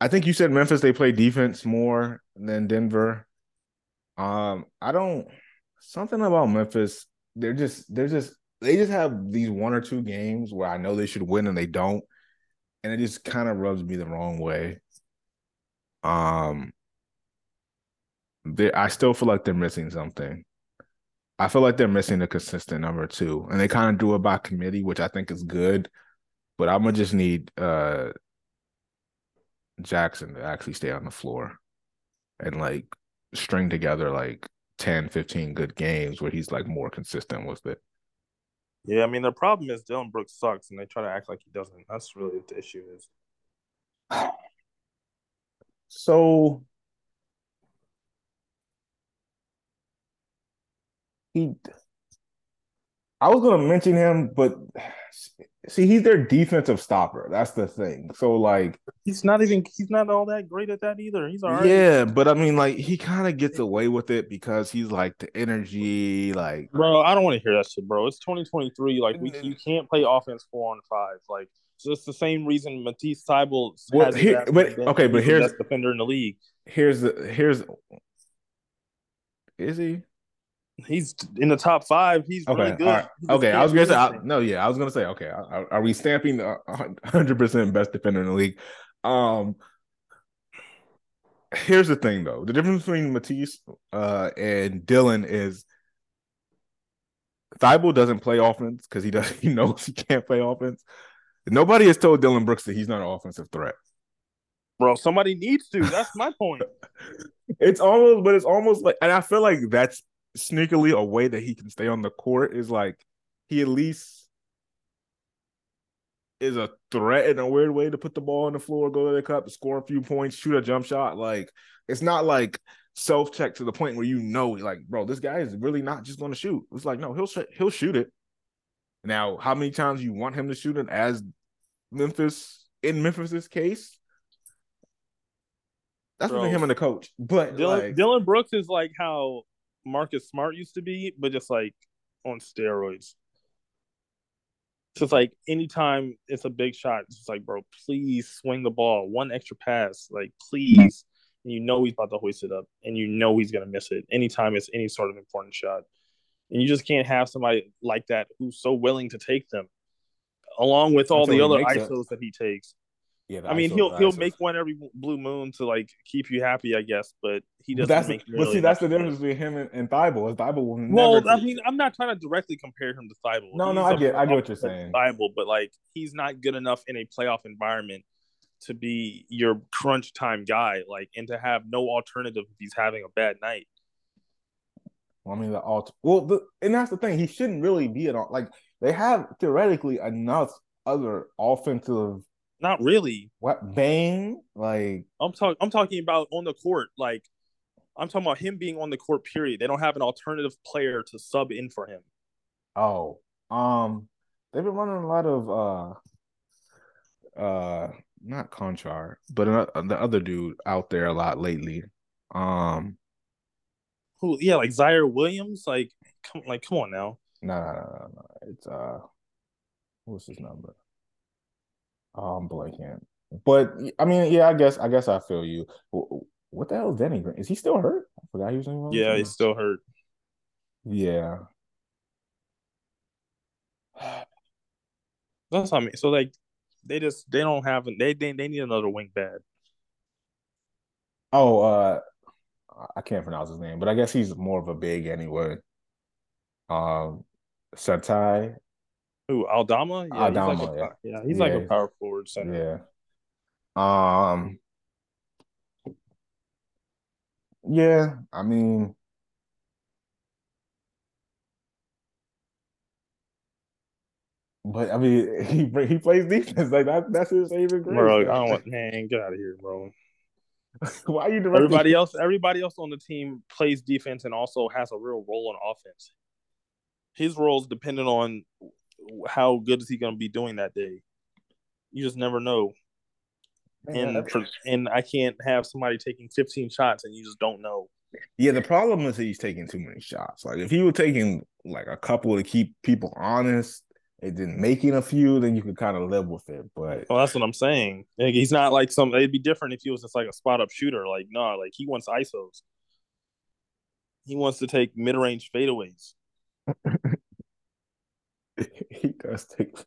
[0.00, 3.27] I think you said Memphis they play defense more than Denver.
[4.18, 5.28] Um, I don't
[5.80, 7.06] something about Memphis.
[7.36, 10.96] They're just they're just they just have these one or two games where I know
[10.96, 12.02] they should win and they don't,
[12.82, 14.80] and it just kind of rubs me the wrong way.
[16.02, 16.72] Um,
[18.44, 20.44] they I still feel like they're missing something.
[21.38, 24.18] I feel like they're missing a consistent number two, and they kind of do it
[24.18, 25.88] by committee, which I think is good.
[26.58, 28.10] But I'm gonna just need uh
[29.82, 31.56] Jackson to actually stay on the floor
[32.40, 32.86] and like
[33.34, 34.46] string together like
[34.78, 37.80] 10, 15 good games where he's like more consistent with it.
[38.84, 41.40] Yeah, I mean the problem is Dillon Brooks sucks, and they try to act like
[41.44, 41.84] he doesn't.
[41.88, 43.08] That's really what the issue is.
[45.90, 46.64] So
[51.32, 51.54] he
[53.20, 54.54] I was gonna mention him, but
[55.66, 57.28] see, he's their defensive stopper.
[57.30, 58.10] That's the thing.
[58.14, 61.28] So like he's not even he's not all that great at that either.
[61.28, 61.66] He's all right.
[61.66, 65.18] Yeah, but I mean, like he kind of gets away with it because he's like
[65.18, 67.00] the energy, like bro.
[67.02, 68.06] I don't want to hear that shit, bro.
[68.06, 69.00] It's 2023.
[69.00, 71.18] Like we you can't play offense four on five.
[71.28, 71.48] Like
[71.78, 75.92] so it's the same reason Matisse Thybulle well, here, but okay, but here's the defender
[75.92, 76.36] in the league.
[76.66, 77.62] Here's the here's
[79.58, 80.02] is he?
[80.86, 82.24] He's in the top five.
[82.26, 82.62] He's okay.
[82.62, 82.86] Really good.
[82.86, 83.06] Right.
[83.28, 84.38] Okay, I was gonna say I, no.
[84.38, 85.26] Yeah, I was gonna say okay.
[85.26, 86.56] Are, are we stamping the
[87.04, 88.58] hundred percent best defender in the league?
[89.02, 89.56] Um,
[91.54, 93.60] here's the thing though: the difference between Matisse
[93.92, 95.64] uh, and Dillon is
[97.58, 100.82] Thybulle doesn't play offense because he does he knows he can't play offense.
[101.50, 103.74] Nobody has told Dillon Brooks that he's not an offensive threat.
[104.78, 105.80] Bro, somebody needs to.
[105.80, 106.62] That's my point.
[107.58, 110.02] it's almost, but it's almost like, and I feel like that's
[110.38, 112.96] sneakily a way that he can stay on the court is like
[113.48, 114.28] he at least
[116.40, 119.08] is a threat in a weird way to put the ball on the floor, go
[119.08, 121.16] to the cup, score a few points, shoot a jump shot.
[121.16, 121.50] Like
[121.88, 122.58] it's not like
[122.94, 126.04] self check to the point where you know, like, bro, this guy is really not
[126.04, 126.62] just going to shoot.
[126.72, 128.12] It's like, no, he'll he'll shoot it.
[129.04, 131.22] Now, how many times you want him to shoot it as
[131.92, 133.98] Memphis in Memphis's case?
[136.18, 137.12] That's between him and the coach.
[137.18, 139.42] But Dillon, like, Dillon Brooks is like how
[139.88, 141.74] Marcus Smart used to be, but just like
[142.24, 143.14] on steroids.
[144.96, 148.70] So it's like anytime it's a big shot, it's just like, bro, please swing the
[148.70, 149.08] ball.
[149.08, 151.04] One extra pass, like please.
[151.44, 153.92] And you know he's about to hoist it up, and you know he's gonna miss
[153.92, 155.82] it anytime it's any sort of important shot.
[156.50, 159.68] And you just can't have somebody like that who's so willing to take them,
[160.58, 162.74] along with all the other ISOs that he takes.
[163.28, 166.74] Yeah, I mean he'll he'll make one every blue moon to like keep you happy,
[166.74, 167.88] I guess, but he doesn't.
[167.88, 170.30] But, that's, make but see, that's the difference between him and, and Thybulle.
[170.30, 173.50] Is Thybulle will well, I mean, I'm not trying to directly compare him to Thybulle.
[173.52, 174.92] No, He's no, I get, I get what you're saying.
[174.92, 178.02] Thybulle, but like he's not good enough in a playoff environment
[178.62, 183.04] to be your crunch time guy, like, and to have no alternative if he's having
[183.04, 183.68] a bad night.
[185.24, 185.92] Well, I mean, the alt.
[186.02, 187.18] Well, the, and that's the thing.
[187.18, 188.48] He shouldn't really be at all like
[188.80, 190.50] they have theoretically enough
[190.86, 192.22] other offensive.
[192.60, 193.30] Not really.
[193.38, 194.42] What Bane?
[194.54, 195.56] Like I'm talking.
[195.60, 196.88] I'm talking about on the court.
[196.98, 197.24] Like
[197.96, 199.24] I'm talking about him being on the court.
[199.24, 199.60] Period.
[199.60, 202.00] They don't have an alternative player to sub in for him.
[202.74, 204.08] Oh, um,
[204.52, 205.94] they've been running a lot of
[207.36, 207.92] uh, uh,
[208.24, 211.84] not Konchar, but uh, the other dude out there a lot lately.
[212.34, 212.96] Um,
[214.20, 214.38] who?
[214.40, 215.64] Yeah, like Ziaire Williams.
[215.66, 215.92] Like,
[216.24, 217.18] come, like, come on now.
[217.40, 218.26] No, no, no, no, no.
[218.50, 218.98] It's uh,
[220.04, 220.74] what's his number?
[222.14, 223.00] Oh, I'm blanking.
[223.44, 225.66] But I mean, yeah, I guess I guess I feel you.
[226.50, 227.36] What the hell is Danny Green?
[227.36, 228.08] Is he still hurt?
[228.18, 228.92] I forgot he was in.
[228.92, 229.80] Yeah, he's still hurt.
[230.84, 231.38] Yeah.
[235.50, 235.96] That's what I mean.
[235.96, 236.32] So like,
[236.84, 239.38] they just they don't have they they they need another wing bad.
[241.32, 242.00] Oh, uh,
[242.96, 245.56] I can't pronounce his name, but I guess he's more of a big anyway.
[246.70, 247.24] Um,
[247.76, 248.56] Satai.
[249.28, 250.08] Who Aldama?
[250.10, 250.56] Yeah, Aldama.
[250.56, 250.88] He's like a, yeah.
[251.02, 251.44] yeah, he's yeah.
[251.44, 252.82] like a power forward center.
[253.76, 254.32] Yeah.
[254.32, 254.58] Um.
[257.70, 258.94] Yeah, I mean,
[264.64, 267.12] but I mean, he he plays defense like that.
[267.12, 267.96] That's his favorite grade.
[267.96, 269.90] Bro, I don't want man, get out of here, bro.
[271.06, 271.64] Why are you directing?
[271.64, 275.52] Everybody else, everybody else on the team plays defense and also has a real role
[275.52, 276.12] in offense.
[277.14, 278.44] His role is dependent on
[279.28, 281.02] how good is he going to be doing that day.
[281.92, 282.72] You just never know.
[283.86, 287.62] Man, and for, and I can't have somebody taking 15 shots and you just don't
[287.62, 287.88] know.
[288.36, 290.44] Yeah, the problem is he's taking too many shots.
[290.44, 293.82] Like if he were taking like a couple to keep people honest,
[294.20, 296.64] and then making a few, then you could kind of live with it.
[296.74, 298.04] But well, that's what I'm saying.
[298.18, 299.14] Like, he's not like some.
[299.14, 301.06] It'd be different if he was just like a spot up shooter.
[301.06, 302.62] Like no, like he wants isos.
[304.24, 306.14] He wants to take mid range fadeaways.
[308.90, 309.76] he does take.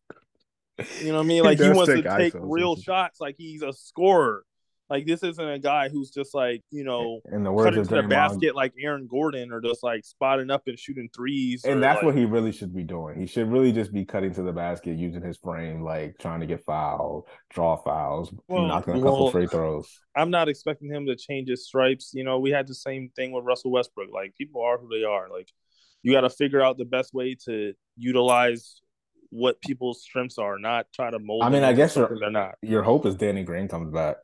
[0.99, 1.43] You know what I mean?
[1.43, 3.19] Like he, he wants to take real shots.
[3.19, 4.43] Like he's a scorer.
[4.91, 8.03] Like this isn't a guy who's just like you know in the words of the
[8.03, 11.63] basket like Aaron Gordon or just like spotting up and shooting threes.
[11.63, 13.17] And that's like, what he really should be doing.
[13.17, 16.45] He should really just be cutting to the basket using his frame, like trying to
[16.45, 19.87] get fouled, draw fouls, well, knocking a couple well, free throws.
[20.13, 22.11] I'm not expecting him to change his stripes.
[22.13, 24.09] You know, we had the same thing with Russell Westbrook.
[24.11, 25.29] Like people are who they are.
[25.29, 25.47] Like
[26.03, 28.81] you got to figure out the best way to utilize
[29.29, 31.43] what people's strengths are, not try to mold.
[31.43, 32.55] I mean, I guess your, they're not.
[32.61, 34.17] Your hope is Danny Green comes back.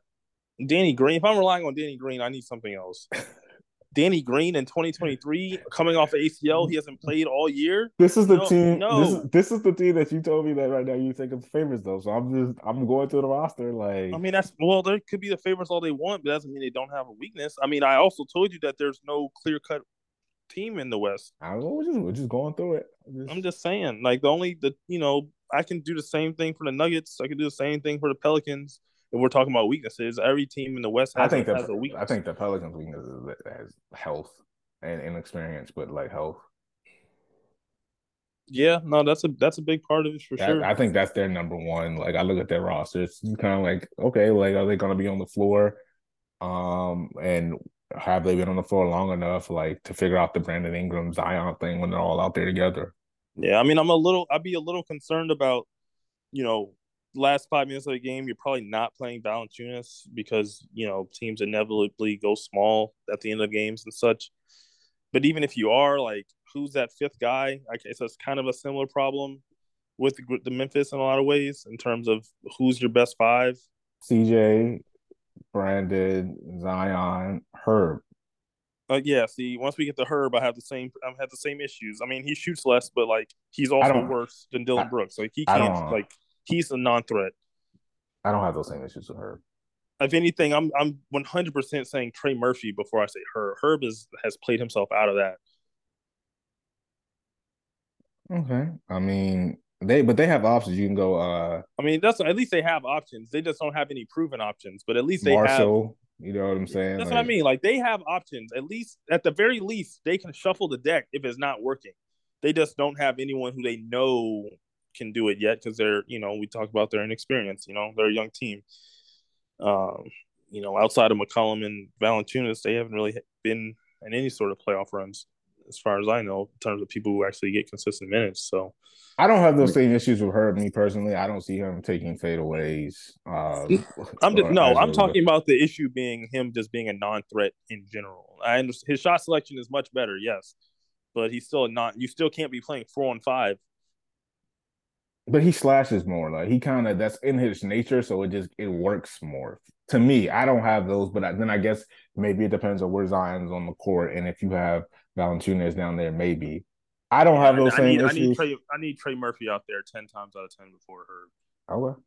[0.64, 1.16] Danny Green.
[1.16, 3.08] If I'm relying on Danny Green, I need something else.
[3.94, 7.90] Danny Green in 2023, coming off of ACL, he hasn't played all year.
[7.98, 8.78] This is the no, team.
[8.78, 9.00] No.
[9.00, 11.32] This, is, this is the team that you told me that right now you think
[11.32, 11.98] of the favorites though.
[11.98, 13.72] So I'm just I'm going through the roster.
[13.72, 16.36] Like I mean, that's well, there could be the favorites all they want, but that
[16.36, 17.56] doesn't mean they don't have a weakness.
[17.62, 19.82] I mean, I also told you that there's no clear cut
[20.48, 21.32] team in the West.
[21.40, 21.70] I don't know.
[21.70, 22.86] We're just, we're just going through it.
[23.14, 23.30] Just...
[23.30, 26.54] I'm just saying, like the only the you know I can do the same thing
[26.54, 27.18] for the Nuggets.
[27.22, 28.80] I can do the same thing for the Pelicans
[29.12, 31.68] if we're talking about weaknesses, every team in the West has, I think a, has
[31.68, 32.02] a weakness.
[32.02, 34.30] I think the Pelicans' weakness is has health
[34.82, 36.36] and inexperience, but like health.
[38.48, 40.64] Yeah, no, that's a that's a big part of it for sure.
[40.64, 41.96] I think that's their number one.
[41.96, 44.92] Like I look at their roster, it's kind of like okay, like are they going
[44.92, 45.76] to be on the floor?
[46.40, 47.54] Um, and
[47.96, 51.12] have they been on the floor long enough, like to figure out the Brandon Ingram
[51.12, 52.94] Zion thing when they're all out there together?
[53.36, 55.66] Yeah, I mean, I'm a little, I'd be a little concerned about,
[56.32, 56.72] you know,
[57.14, 61.40] last five minutes of the game, you're probably not playing Valanciunas because you know teams
[61.40, 64.30] inevitably go small at the end of games and such.
[65.12, 67.60] But even if you are, like, who's that fifth guy?
[67.70, 69.42] I guess that's kind of a similar problem
[69.96, 72.26] with the, the Memphis in a lot of ways in terms of
[72.58, 73.58] who's your best five.
[74.08, 74.80] CJ,
[75.52, 78.00] Brandon, Zion, Herb.
[78.90, 79.26] Uh, yeah.
[79.26, 80.90] See, once we get to Herb, I have the same.
[81.04, 82.00] I have the same issues.
[82.02, 85.18] I mean, he shoots less, but like he's also worse than Dillon I, Brooks.
[85.18, 86.10] Like he can't like
[86.44, 87.32] he's a non-threat.
[88.24, 89.40] I don't have those same issues with Herb.
[90.00, 93.56] If anything, I'm I'm 100 percent saying Trey Murphy before I say Herb.
[93.62, 95.34] Herb is has played himself out of that.
[98.30, 100.76] Okay, I mean they, but they have options.
[100.76, 101.14] You can go.
[101.14, 103.30] uh I mean, that's at least they have options.
[103.30, 104.82] They just don't have any proven options.
[104.86, 106.26] But at least they Marshall, have.
[106.26, 106.98] You know what I'm saying?
[106.98, 107.44] That's like, what I mean.
[107.44, 108.52] Like they have options.
[108.52, 111.92] At least, at the very least, they can shuffle the deck if it's not working.
[112.42, 114.48] They just don't have anyone who they know
[114.96, 117.66] can do it yet because they're you know we talk about their inexperience.
[117.68, 118.62] You know they're a young team.
[119.60, 120.04] Um,
[120.50, 124.58] you know outside of McCollum and Valanciunas, they haven't really been in any sort of
[124.58, 125.26] playoff runs
[125.68, 128.48] as far as I know in terms of people who actually get consistent minutes.
[128.48, 128.74] So.
[129.20, 130.52] I don't have those same issues with her.
[130.52, 132.94] Me personally, I don't see him taking fadeaways.
[133.28, 133.66] Uh,
[134.22, 137.84] I'm just, no, I'm talking about the issue being him just being a non-threat in
[137.90, 138.38] general.
[138.44, 140.54] I understand his shot selection is much better, yes,
[141.16, 141.94] but he's still not.
[142.00, 143.58] You still can't be playing four on five
[145.28, 146.30] but he slashes more.
[146.30, 149.60] Like he kind of that's in his nature, so it just it works more.
[149.88, 151.84] To me, I don't have those, but I, then I guess
[152.16, 154.84] maybe it depends on where Zion's on the court, and if you have
[155.18, 156.64] Valanciunas down there, maybe.
[157.10, 158.18] I don't have those I same need, I issues.
[158.28, 158.56] need Trey.
[158.72, 161.74] I need Trey Murphy out there ten times out of ten before her.
[161.74, 162.00] Okay.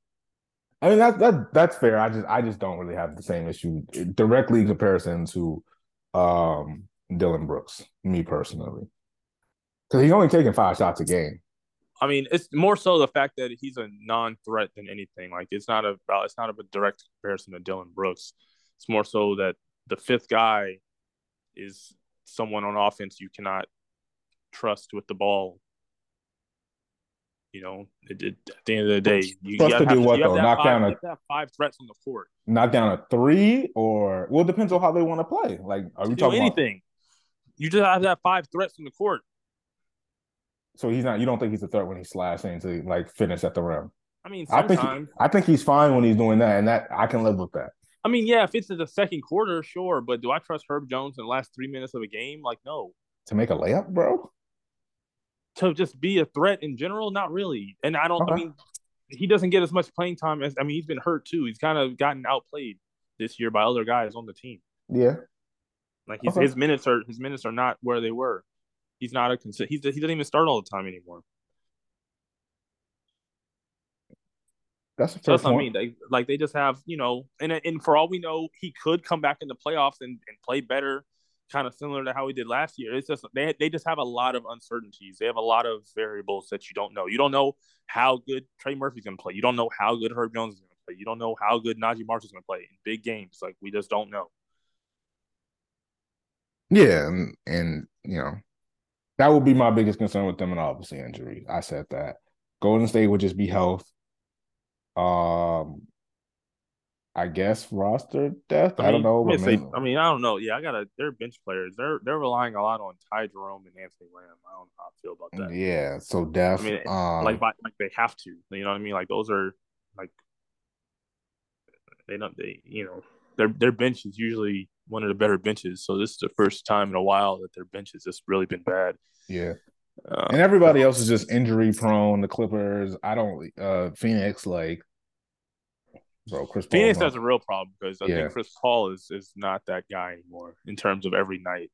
[0.83, 1.99] I mean that that that's fair.
[1.99, 3.81] I just I just don't really have the same issue
[4.13, 5.63] directly in comparison to
[6.13, 6.83] um
[7.15, 8.87] Dillon Brooks, me personally.
[9.89, 11.41] Because he's only taking five shots a game.
[12.01, 15.29] I mean, it's more so the fact that he's a non-threat than anything.
[15.29, 18.33] Like it's not about it's not a direct comparison to Dillon Brooks.
[18.77, 19.55] It's more so that
[19.87, 20.77] the fifth guy
[21.55, 21.93] is
[22.25, 23.65] someone on offense you cannot
[24.51, 25.59] trust with the ball.
[27.53, 30.01] You know, it, it, at the end of the day, you, Trust you to do
[30.01, 30.35] what, though?
[30.35, 32.29] Knock five, down a- you have to have five threats on the court.
[32.47, 35.59] Knock down a three or well, it depends on how they want to play.
[35.61, 36.57] Like, are we talking about?
[36.57, 36.81] anything.
[37.57, 39.21] You just have to have five threats on the court.
[40.77, 41.19] So he's not.
[41.19, 43.91] You don't think he's a threat when he's slashing to like finish at the rim?
[44.23, 44.79] I mean, I think.
[44.79, 45.09] sometimes.
[45.19, 47.71] I think he's fine when he's doing that, and that I can live with that.
[48.03, 50.01] I mean, yeah, if it's in the second quarter, sure.
[50.01, 52.41] But do I trust Herb Jones in the last three minutes of a game?
[52.43, 52.91] Like, no.
[53.27, 54.31] To make a layup, bro.
[55.57, 57.77] To just be a threat in general, not really.
[57.83, 58.29] And I don't.
[58.31, 58.53] I mean,
[59.09, 60.55] he doesn't get as much playing time as.
[60.59, 61.45] I mean, he's been hurt too.
[61.45, 62.79] He's kind of gotten outplayed
[63.19, 64.59] this year by other guys on the team.
[64.89, 65.15] Yeah.
[66.07, 66.43] Like his, Okay.
[66.45, 68.43] his minutes are his minutes are not where they were.
[68.97, 71.21] He's not a he's he doesn't even start all the time anymore.
[74.97, 75.73] That's a So that's what I mean.
[75.73, 79.03] They, like they just have you know, and and for all we know, he could
[79.03, 81.05] come back in the playoffs and, and play better,
[81.51, 82.95] kind of similar to how he did last year.
[82.95, 85.17] It's just they they just have a lot of uncertainties.
[85.19, 87.07] They have a lot of variables that you don't know.
[87.07, 87.55] You don't know
[87.87, 89.33] how good Trey Murphy's going to play.
[89.33, 90.95] You don't know how good Herb Jones is going to play.
[90.97, 93.39] You don't know how good Naji Marshall's going to play in big games.
[93.41, 94.29] Like we just don't know.
[96.69, 98.35] Yeah, and, and you know,
[99.17, 101.45] that would be my biggest concern with them, and obviously injury.
[101.49, 102.17] I said that
[102.61, 103.85] Golden State would just be health.
[104.95, 105.83] Um,
[107.13, 108.79] I guess roster depth.
[108.79, 109.23] I, don't know.
[109.25, 110.37] I mean, say- I mean, I don't know.
[110.37, 110.87] Yeah, I gotta.
[110.97, 111.73] They're bench players.
[111.77, 114.25] They're they're relying a lot on Ty Jerome and Anthony Lamb.
[114.47, 115.55] I don't know how I feel about that.
[115.55, 115.99] yeah.
[115.99, 116.61] So depth.
[116.61, 118.29] I mean, um, like by- like they have to.
[118.51, 118.93] You know what I mean?
[118.93, 119.53] Like those are
[119.97, 120.09] like
[122.07, 123.03] they don't they you know
[123.37, 125.83] their their bench is usually one of the better benches.
[125.85, 128.45] So this is the first time in a while that their bench has just really
[128.45, 128.95] been bad.
[129.27, 129.53] yeah.
[130.09, 132.21] Uh, And everybody else is just injury prone.
[132.21, 132.95] The Clippers.
[133.03, 133.51] I don't.
[133.59, 134.45] Uh, Phoenix.
[134.45, 134.81] Like,
[136.27, 136.65] bro, Chris.
[136.65, 138.15] Paul, Phoenix has a real problem because I Yeah.
[138.15, 141.71] think Chris Paul is is not that guy anymore in terms of every night.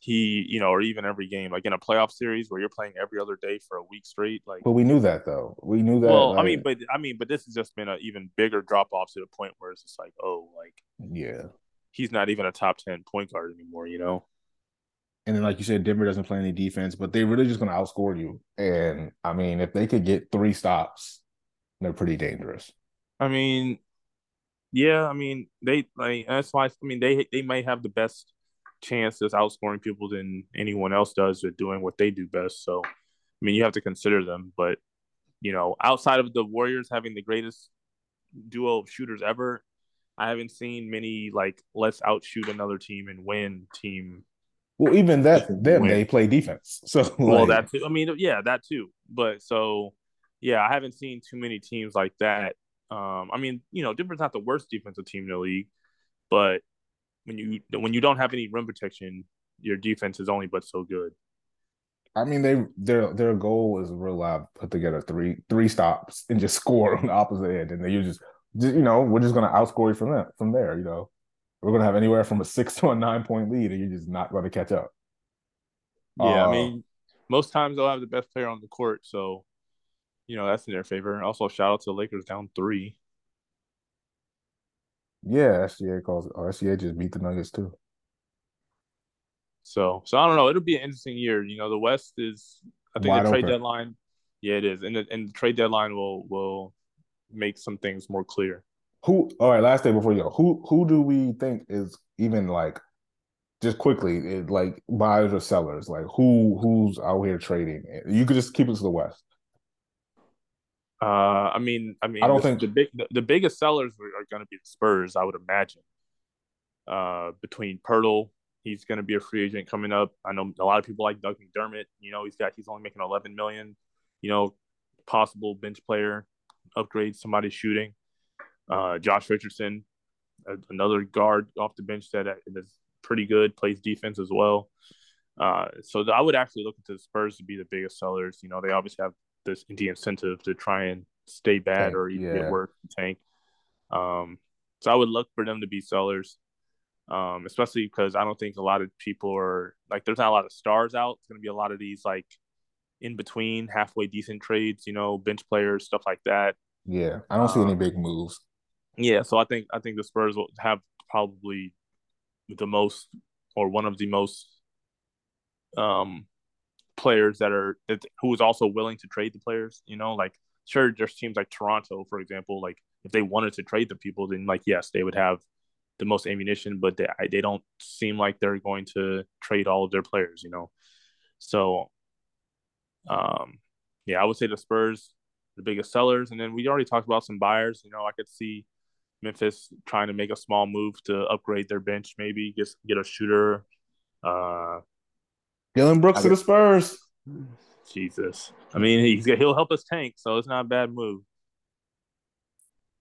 [0.00, 2.92] He, you know, or even every game, like in a playoff series where you're playing
[3.00, 4.42] every other day for a week straight.
[4.46, 5.56] Like, But we knew that though.
[5.62, 6.10] We knew that.
[6.10, 8.92] well, I mean, but I mean, but this has just been an even bigger drop
[8.92, 10.74] off to the point where it's just like, oh, like
[11.10, 11.44] yeah.
[11.90, 13.86] he's not even a top ten point guard anymore.
[13.86, 14.26] You know?
[15.26, 17.70] And then, like you said, Denver doesn't play any defense, but they're really just going
[17.70, 18.40] to outscore you.
[18.58, 21.20] And I mean, if they could get three stops,
[21.80, 22.70] they're pretty dangerous.
[23.18, 23.78] I mean,
[24.72, 28.32] yeah, I mean they like that's why I mean they they may have the best
[28.82, 32.64] chance of outscoring people than anyone else does at doing what they do best.
[32.64, 32.90] So, I
[33.40, 34.52] mean, you have to consider them.
[34.56, 34.78] But
[35.40, 37.70] you know, outside of the Warriors having the greatest
[38.48, 39.64] duo of shooters ever,
[40.18, 44.24] I haven't seen many like let's outshoot another team and win team.
[44.78, 45.62] Well, even that, Win.
[45.62, 46.80] them they play defense.
[46.86, 47.84] So, Well, that too.
[47.86, 48.90] I mean, yeah, that too.
[49.08, 49.94] But so,
[50.40, 52.56] yeah, I haven't seen too many teams like that.
[52.90, 55.68] Um, I mean, you know, Denver's not the worst defensive team in the league,
[56.30, 56.60] but
[57.24, 59.24] when you when you don't have any rim protection,
[59.60, 61.12] your defense is only but so good.
[62.16, 66.38] I mean, they their their goal is real loud, put together three three stops and
[66.38, 68.20] just score on the opposite end, and then you just,
[68.56, 70.78] just you know, we're just going to outscore you from that from there.
[70.78, 71.10] You know,
[71.64, 73.90] we're going to have anywhere from a six to a nine point lead, and you're
[73.98, 74.92] just not going to catch up.
[76.16, 76.84] Yeah, Uh, I mean,
[77.28, 79.44] most times they'll have the best player on the court, so
[80.26, 81.22] you know that's in their favor.
[81.22, 82.96] Also, shout out to the Lakers down three.
[85.22, 86.28] Yeah, SGA calls.
[86.34, 87.76] Oh, SGA just beat the Nuggets too.
[89.62, 90.48] So, so I don't know.
[90.48, 91.42] It'll be an interesting year.
[91.44, 92.58] You know, the West is.
[92.96, 93.46] I think Wide the trade open.
[93.46, 93.96] deadline.
[94.40, 96.74] Yeah, it is, and the, and the trade deadline will will
[97.32, 98.62] make some things more clear.
[99.04, 99.30] Who?
[99.38, 100.30] All right, last day before you go.
[100.30, 100.64] Who?
[100.68, 102.80] Who do we think is even like,
[103.62, 105.88] just quickly, it, like buyers or sellers?
[105.88, 106.58] Like who?
[106.60, 107.84] Who's out here trading?
[108.08, 109.22] You could just keep it to the West.
[111.02, 113.92] Uh, I mean, I mean, I don't the, think- the big the, the biggest sellers
[114.00, 115.82] are, are going to be the Spurs, I would imagine.
[116.86, 118.30] Uh, between Poeltl,
[118.62, 120.12] he's going to be a free agent coming up.
[120.24, 121.84] I know a lot of people like Doug McDermott.
[122.00, 123.76] You know, he's got he's only making eleven million.
[124.22, 124.54] You know,
[125.06, 126.24] possible bench player,
[126.74, 127.92] upgrade somebody shooting.
[128.70, 129.84] Uh, Josh Richardson,
[130.70, 134.70] another guard off the bench that is pretty good, plays defense as well.
[135.38, 138.40] Uh, so I would actually look into the Spurs to be the biggest sellers.
[138.42, 139.12] You know, they obviously have
[139.44, 142.42] the the incentive to try and stay bad Tank, or even yeah.
[142.42, 143.18] get worse tank.
[143.90, 144.38] Um,
[144.80, 146.38] so I would look for them to be sellers,
[147.08, 150.32] um, especially because I don't think a lot of people are like there's not a
[150.32, 151.16] lot of stars out.
[151.18, 152.26] It's going to be a lot of these like
[153.00, 156.56] in between halfway decent trades, you know, bench players, stuff like that.
[156.86, 158.40] Yeah, I don't see any Um, big moves.
[158.96, 160.80] Yeah, so I think I think the Spurs will have
[161.10, 161.72] probably
[162.48, 163.08] the most
[163.56, 164.48] or one of the most
[165.76, 166.26] um
[166.96, 169.82] players that are that who is also willing to trade the players.
[169.86, 170.34] You know, like
[170.66, 172.60] sure, there's teams like Toronto, for example.
[172.62, 175.40] Like if they wanted to trade the people, then like yes, they would have
[176.00, 179.92] the most ammunition, but they they don't seem like they're going to trade all of
[179.92, 180.42] their players.
[180.44, 180.70] You know,
[181.38, 181.90] so
[183.08, 183.58] um,
[184.06, 185.10] yeah, I would say the Spurs
[185.56, 187.82] the biggest sellers, and then we already talked about some buyers.
[187.84, 188.64] You know, I could see
[189.24, 193.04] Memphis trying to make a small move to upgrade their bench, maybe just get a
[193.04, 193.64] shooter.
[194.22, 194.80] Uh,
[195.74, 196.96] Dillon Brooks to the Spurs.
[197.92, 201.22] Jesus, I mean he's he'll help us tank, so it's not a bad move.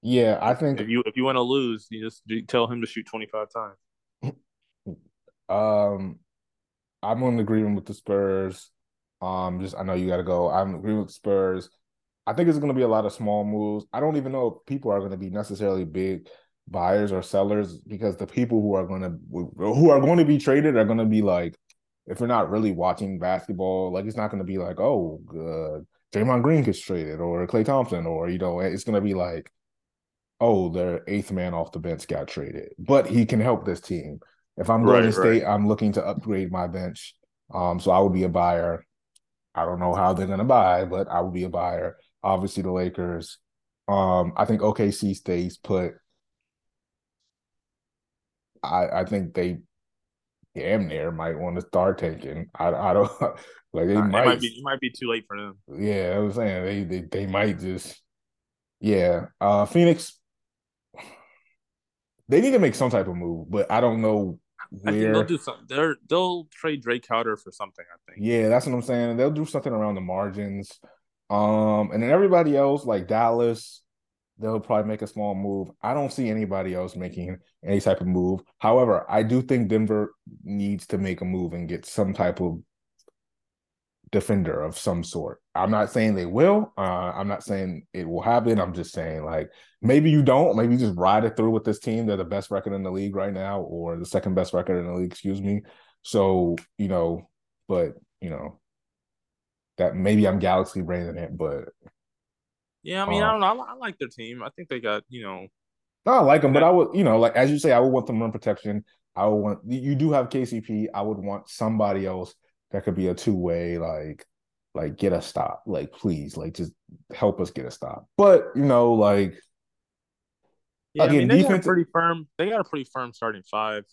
[0.01, 2.87] Yeah, I think If you if you want to lose, you just tell him to
[2.87, 4.35] shoot twenty five times.
[5.49, 6.19] Um,
[7.03, 8.71] I'm in agreement with the Spurs.
[9.21, 10.49] Um, just I know you got to go.
[10.49, 11.69] I'm agreeing with Spurs.
[12.25, 13.85] I think it's going to be a lot of small moves.
[13.91, 16.27] I don't even know if people are going to be necessarily big
[16.67, 19.17] buyers or sellers because the people who are going to
[19.57, 21.57] who are going to be traded are going to be like,
[22.07, 26.17] if you're not really watching basketball, like it's not going to be like, oh, uh,
[26.17, 29.51] Draymond Green gets traded or Klay Thompson or you know, it's going to be like,
[30.39, 34.19] oh, their eighth man off the bench got traded, but he can help this team.
[34.55, 37.15] If I'm going Right, State, I'm looking to upgrade my bench.
[37.53, 38.85] Um, so I would be a buyer.
[39.55, 41.97] I don't know how they're gonna buy, but I would be a buyer.
[42.23, 43.37] Obviously, the Lakers.
[43.87, 45.93] Um, I think OKC stays put.
[48.63, 49.59] I I think they
[50.55, 52.49] damn near might want to start taking.
[52.57, 53.11] I I don't
[53.73, 54.25] like they It might.
[54.25, 55.57] might be it might be too late for them.
[55.77, 58.01] Yeah, I was saying they they they might just.
[58.79, 60.19] Yeah, uh, Phoenix.
[62.29, 64.39] They need to make some type of move, but I don't know
[64.85, 65.13] I think where.
[65.13, 65.65] they'll do something.
[65.67, 67.85] They're they'll trade Jae Crowder for something.
[67.91, 68.25] I think.
[68.25, 69.17] Yeah, that's what I'm saying.
[69.17, 70.79] They'll do something around the margins.
[71.29, 73.81] Um, and then everybody else, like Dallas,
[74.39, 75.69] they'll probably make a small move.
[75.81, 78.41] I don't see anybody else making any type of move.
[78.59, 80.13] However, I do think Denver
[80.43, 82.59] needs to make a move and get some type of
[84.11, 85.41] defender of some sort.
[85.55, 86.71] I'm not saying they will.
[86.77, 86.81] Uh,
[87.15, 88.59] I'm not saying it will happen.
[88.61, 89.49] I'm just saying like
[89.81, 90.55] maybe you don't.
[90.55, 92.05] Maybe you just ride it through with this team.
[92.05, 94.85] They're the best record in the league right now, or the second best record in
[94.85, 95.11] the league.
[95.11, 95.63] Excuse me.
[96.03, 97.29] So you know,
[97.67, 98.59] but you know,
[99.77, 101.69] that maybe I'm galaxy braining it, but
[102.83, 103.63] Yeah, I mean, Uh, I don't know.
[103.63, 104.43] I, I like their team.
[104.43, 105.47] I think they got you know.
[106.05, 106.53] no, I like them.
[106.53, 108.83] But I would, you know, like as you say, I would want them run protection.
[109.15, 110.87] I would want you do have KCP.
[110.93, 112.33] I would want somebody else
[112.71, 114.25] that could be a two way, like,
[114.73, 116.73] like get a stop, like please, like just
[117.13, 118.07] help us get a stop.
[118.17, 119.35] But you know, like
[120.93, 122.27] Yeah, I Again, mean, they got defense- a pretty firm.
[122.37, 123.85] They got a pretty firm starting five.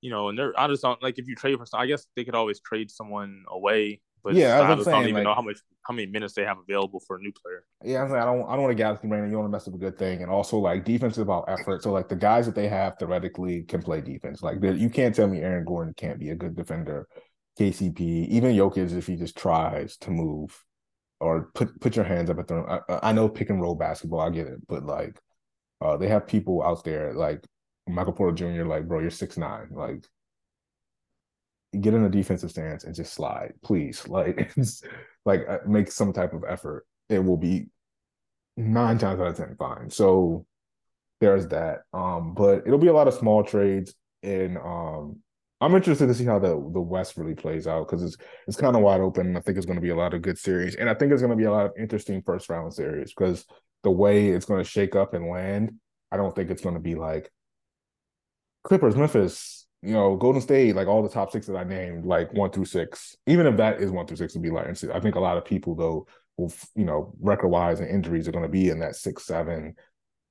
[0.00, 0.52] You know, and they're.
[0.58, 1.64] I just don't like if you trade for.
[1.74, 5.24] I guess they could always trade someone away, but Yeah, I don't saying, even like-
[5.24, 7.64] know how much how many minutes they have available for a new player.
[7.84, 9.24] Yeah, I'm saying I don't I don't want to galaxy brain.
[9.26, 11.44] You don't want to mess up a good thing, and also like defense is about
[11.46, 11.82] effort.
[11.82, 14.42] So like the guys that they have theoretically can play defense.
[14.42, 17.06] Like you can't tell me Aaron Gordon can't be a good defender.
[17.60, 20.58] KCP, even Jokic, if he just tries to move
[21.20, 22.64] or put put your hands up at them.
[22.68, 25.20] I, I know pick and roll basketball, I get it, but like
[25.82, 27.44] uh they have people out there like
[27.86, 28.64] Michael Porter Jr.
[28.64, 30.04] Like bro, you're six nine, like.
[31.80, 34.06] Get in a defensive stance and just slide, please.
[34.08, 34.54] Like,
[35.24, 36.86] like uh, make some type of effort.
[37.08, 37.68] It will be
[38.56, 39.90] nine times out of ten fine.
[39.90, 40.46] So
[41.20, 41.80] there's that.
[41.92, 45.20] Um, but it'll be a lot of small trades, and um,
[45.60, 48.16] I'm interested to see how the the West really plays out because it's
[48.46, 49.36] it's kind of wide open.
[49.36, 51.22] I think it's going to be a lot of good series, and I think it's
[51.22, 53.44] going to be a lot of interesting first round series because
[53.82, 55.74] the way it's going to shake up and land,
[56.12, 57.30] I don't think it's going to be like
[58.64, 62.32] Clippers, Memphis, you know, Golden State, like all the top six that I named, like
[62.32, 63.16] one through six.
[63.26, 65.44] Even if that is one through six, would be like I think a lot of
[65.44, 66.06] people though
[66.36, 69.74] will, you know, record wise and injuries are going to be in that six, seven,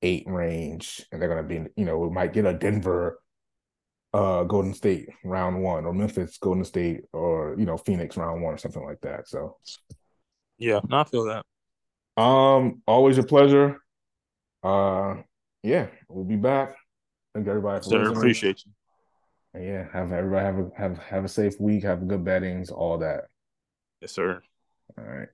[0.02, 3.20] eight range, and they're going to be, you know, we might get a Denver,
[4.12, 8.54] uh, Golden State round one, or Memphis, Golden State, or you know, Phoenix round one,
[8.54, 9.28] or something like that.
[9.28, 9.56] So,
[10.58, 11.44] Yeah, no, I feel that.
[12.20, 13.80] um, always a pleasure.
[14.62, 15.16] Uh,
[15.62, 16.76] yeah, we'll be back.
[17.34, 18.18] Thank everybody for Sir, listening.
[18.18, 18.72] appreciate you.
[19.58, 23.28] Yeah, have everybody have a have have a safe week, have good bettings, all that.
[24.00, 24.42] Yes, sir.
[24.98, 25.28] All right.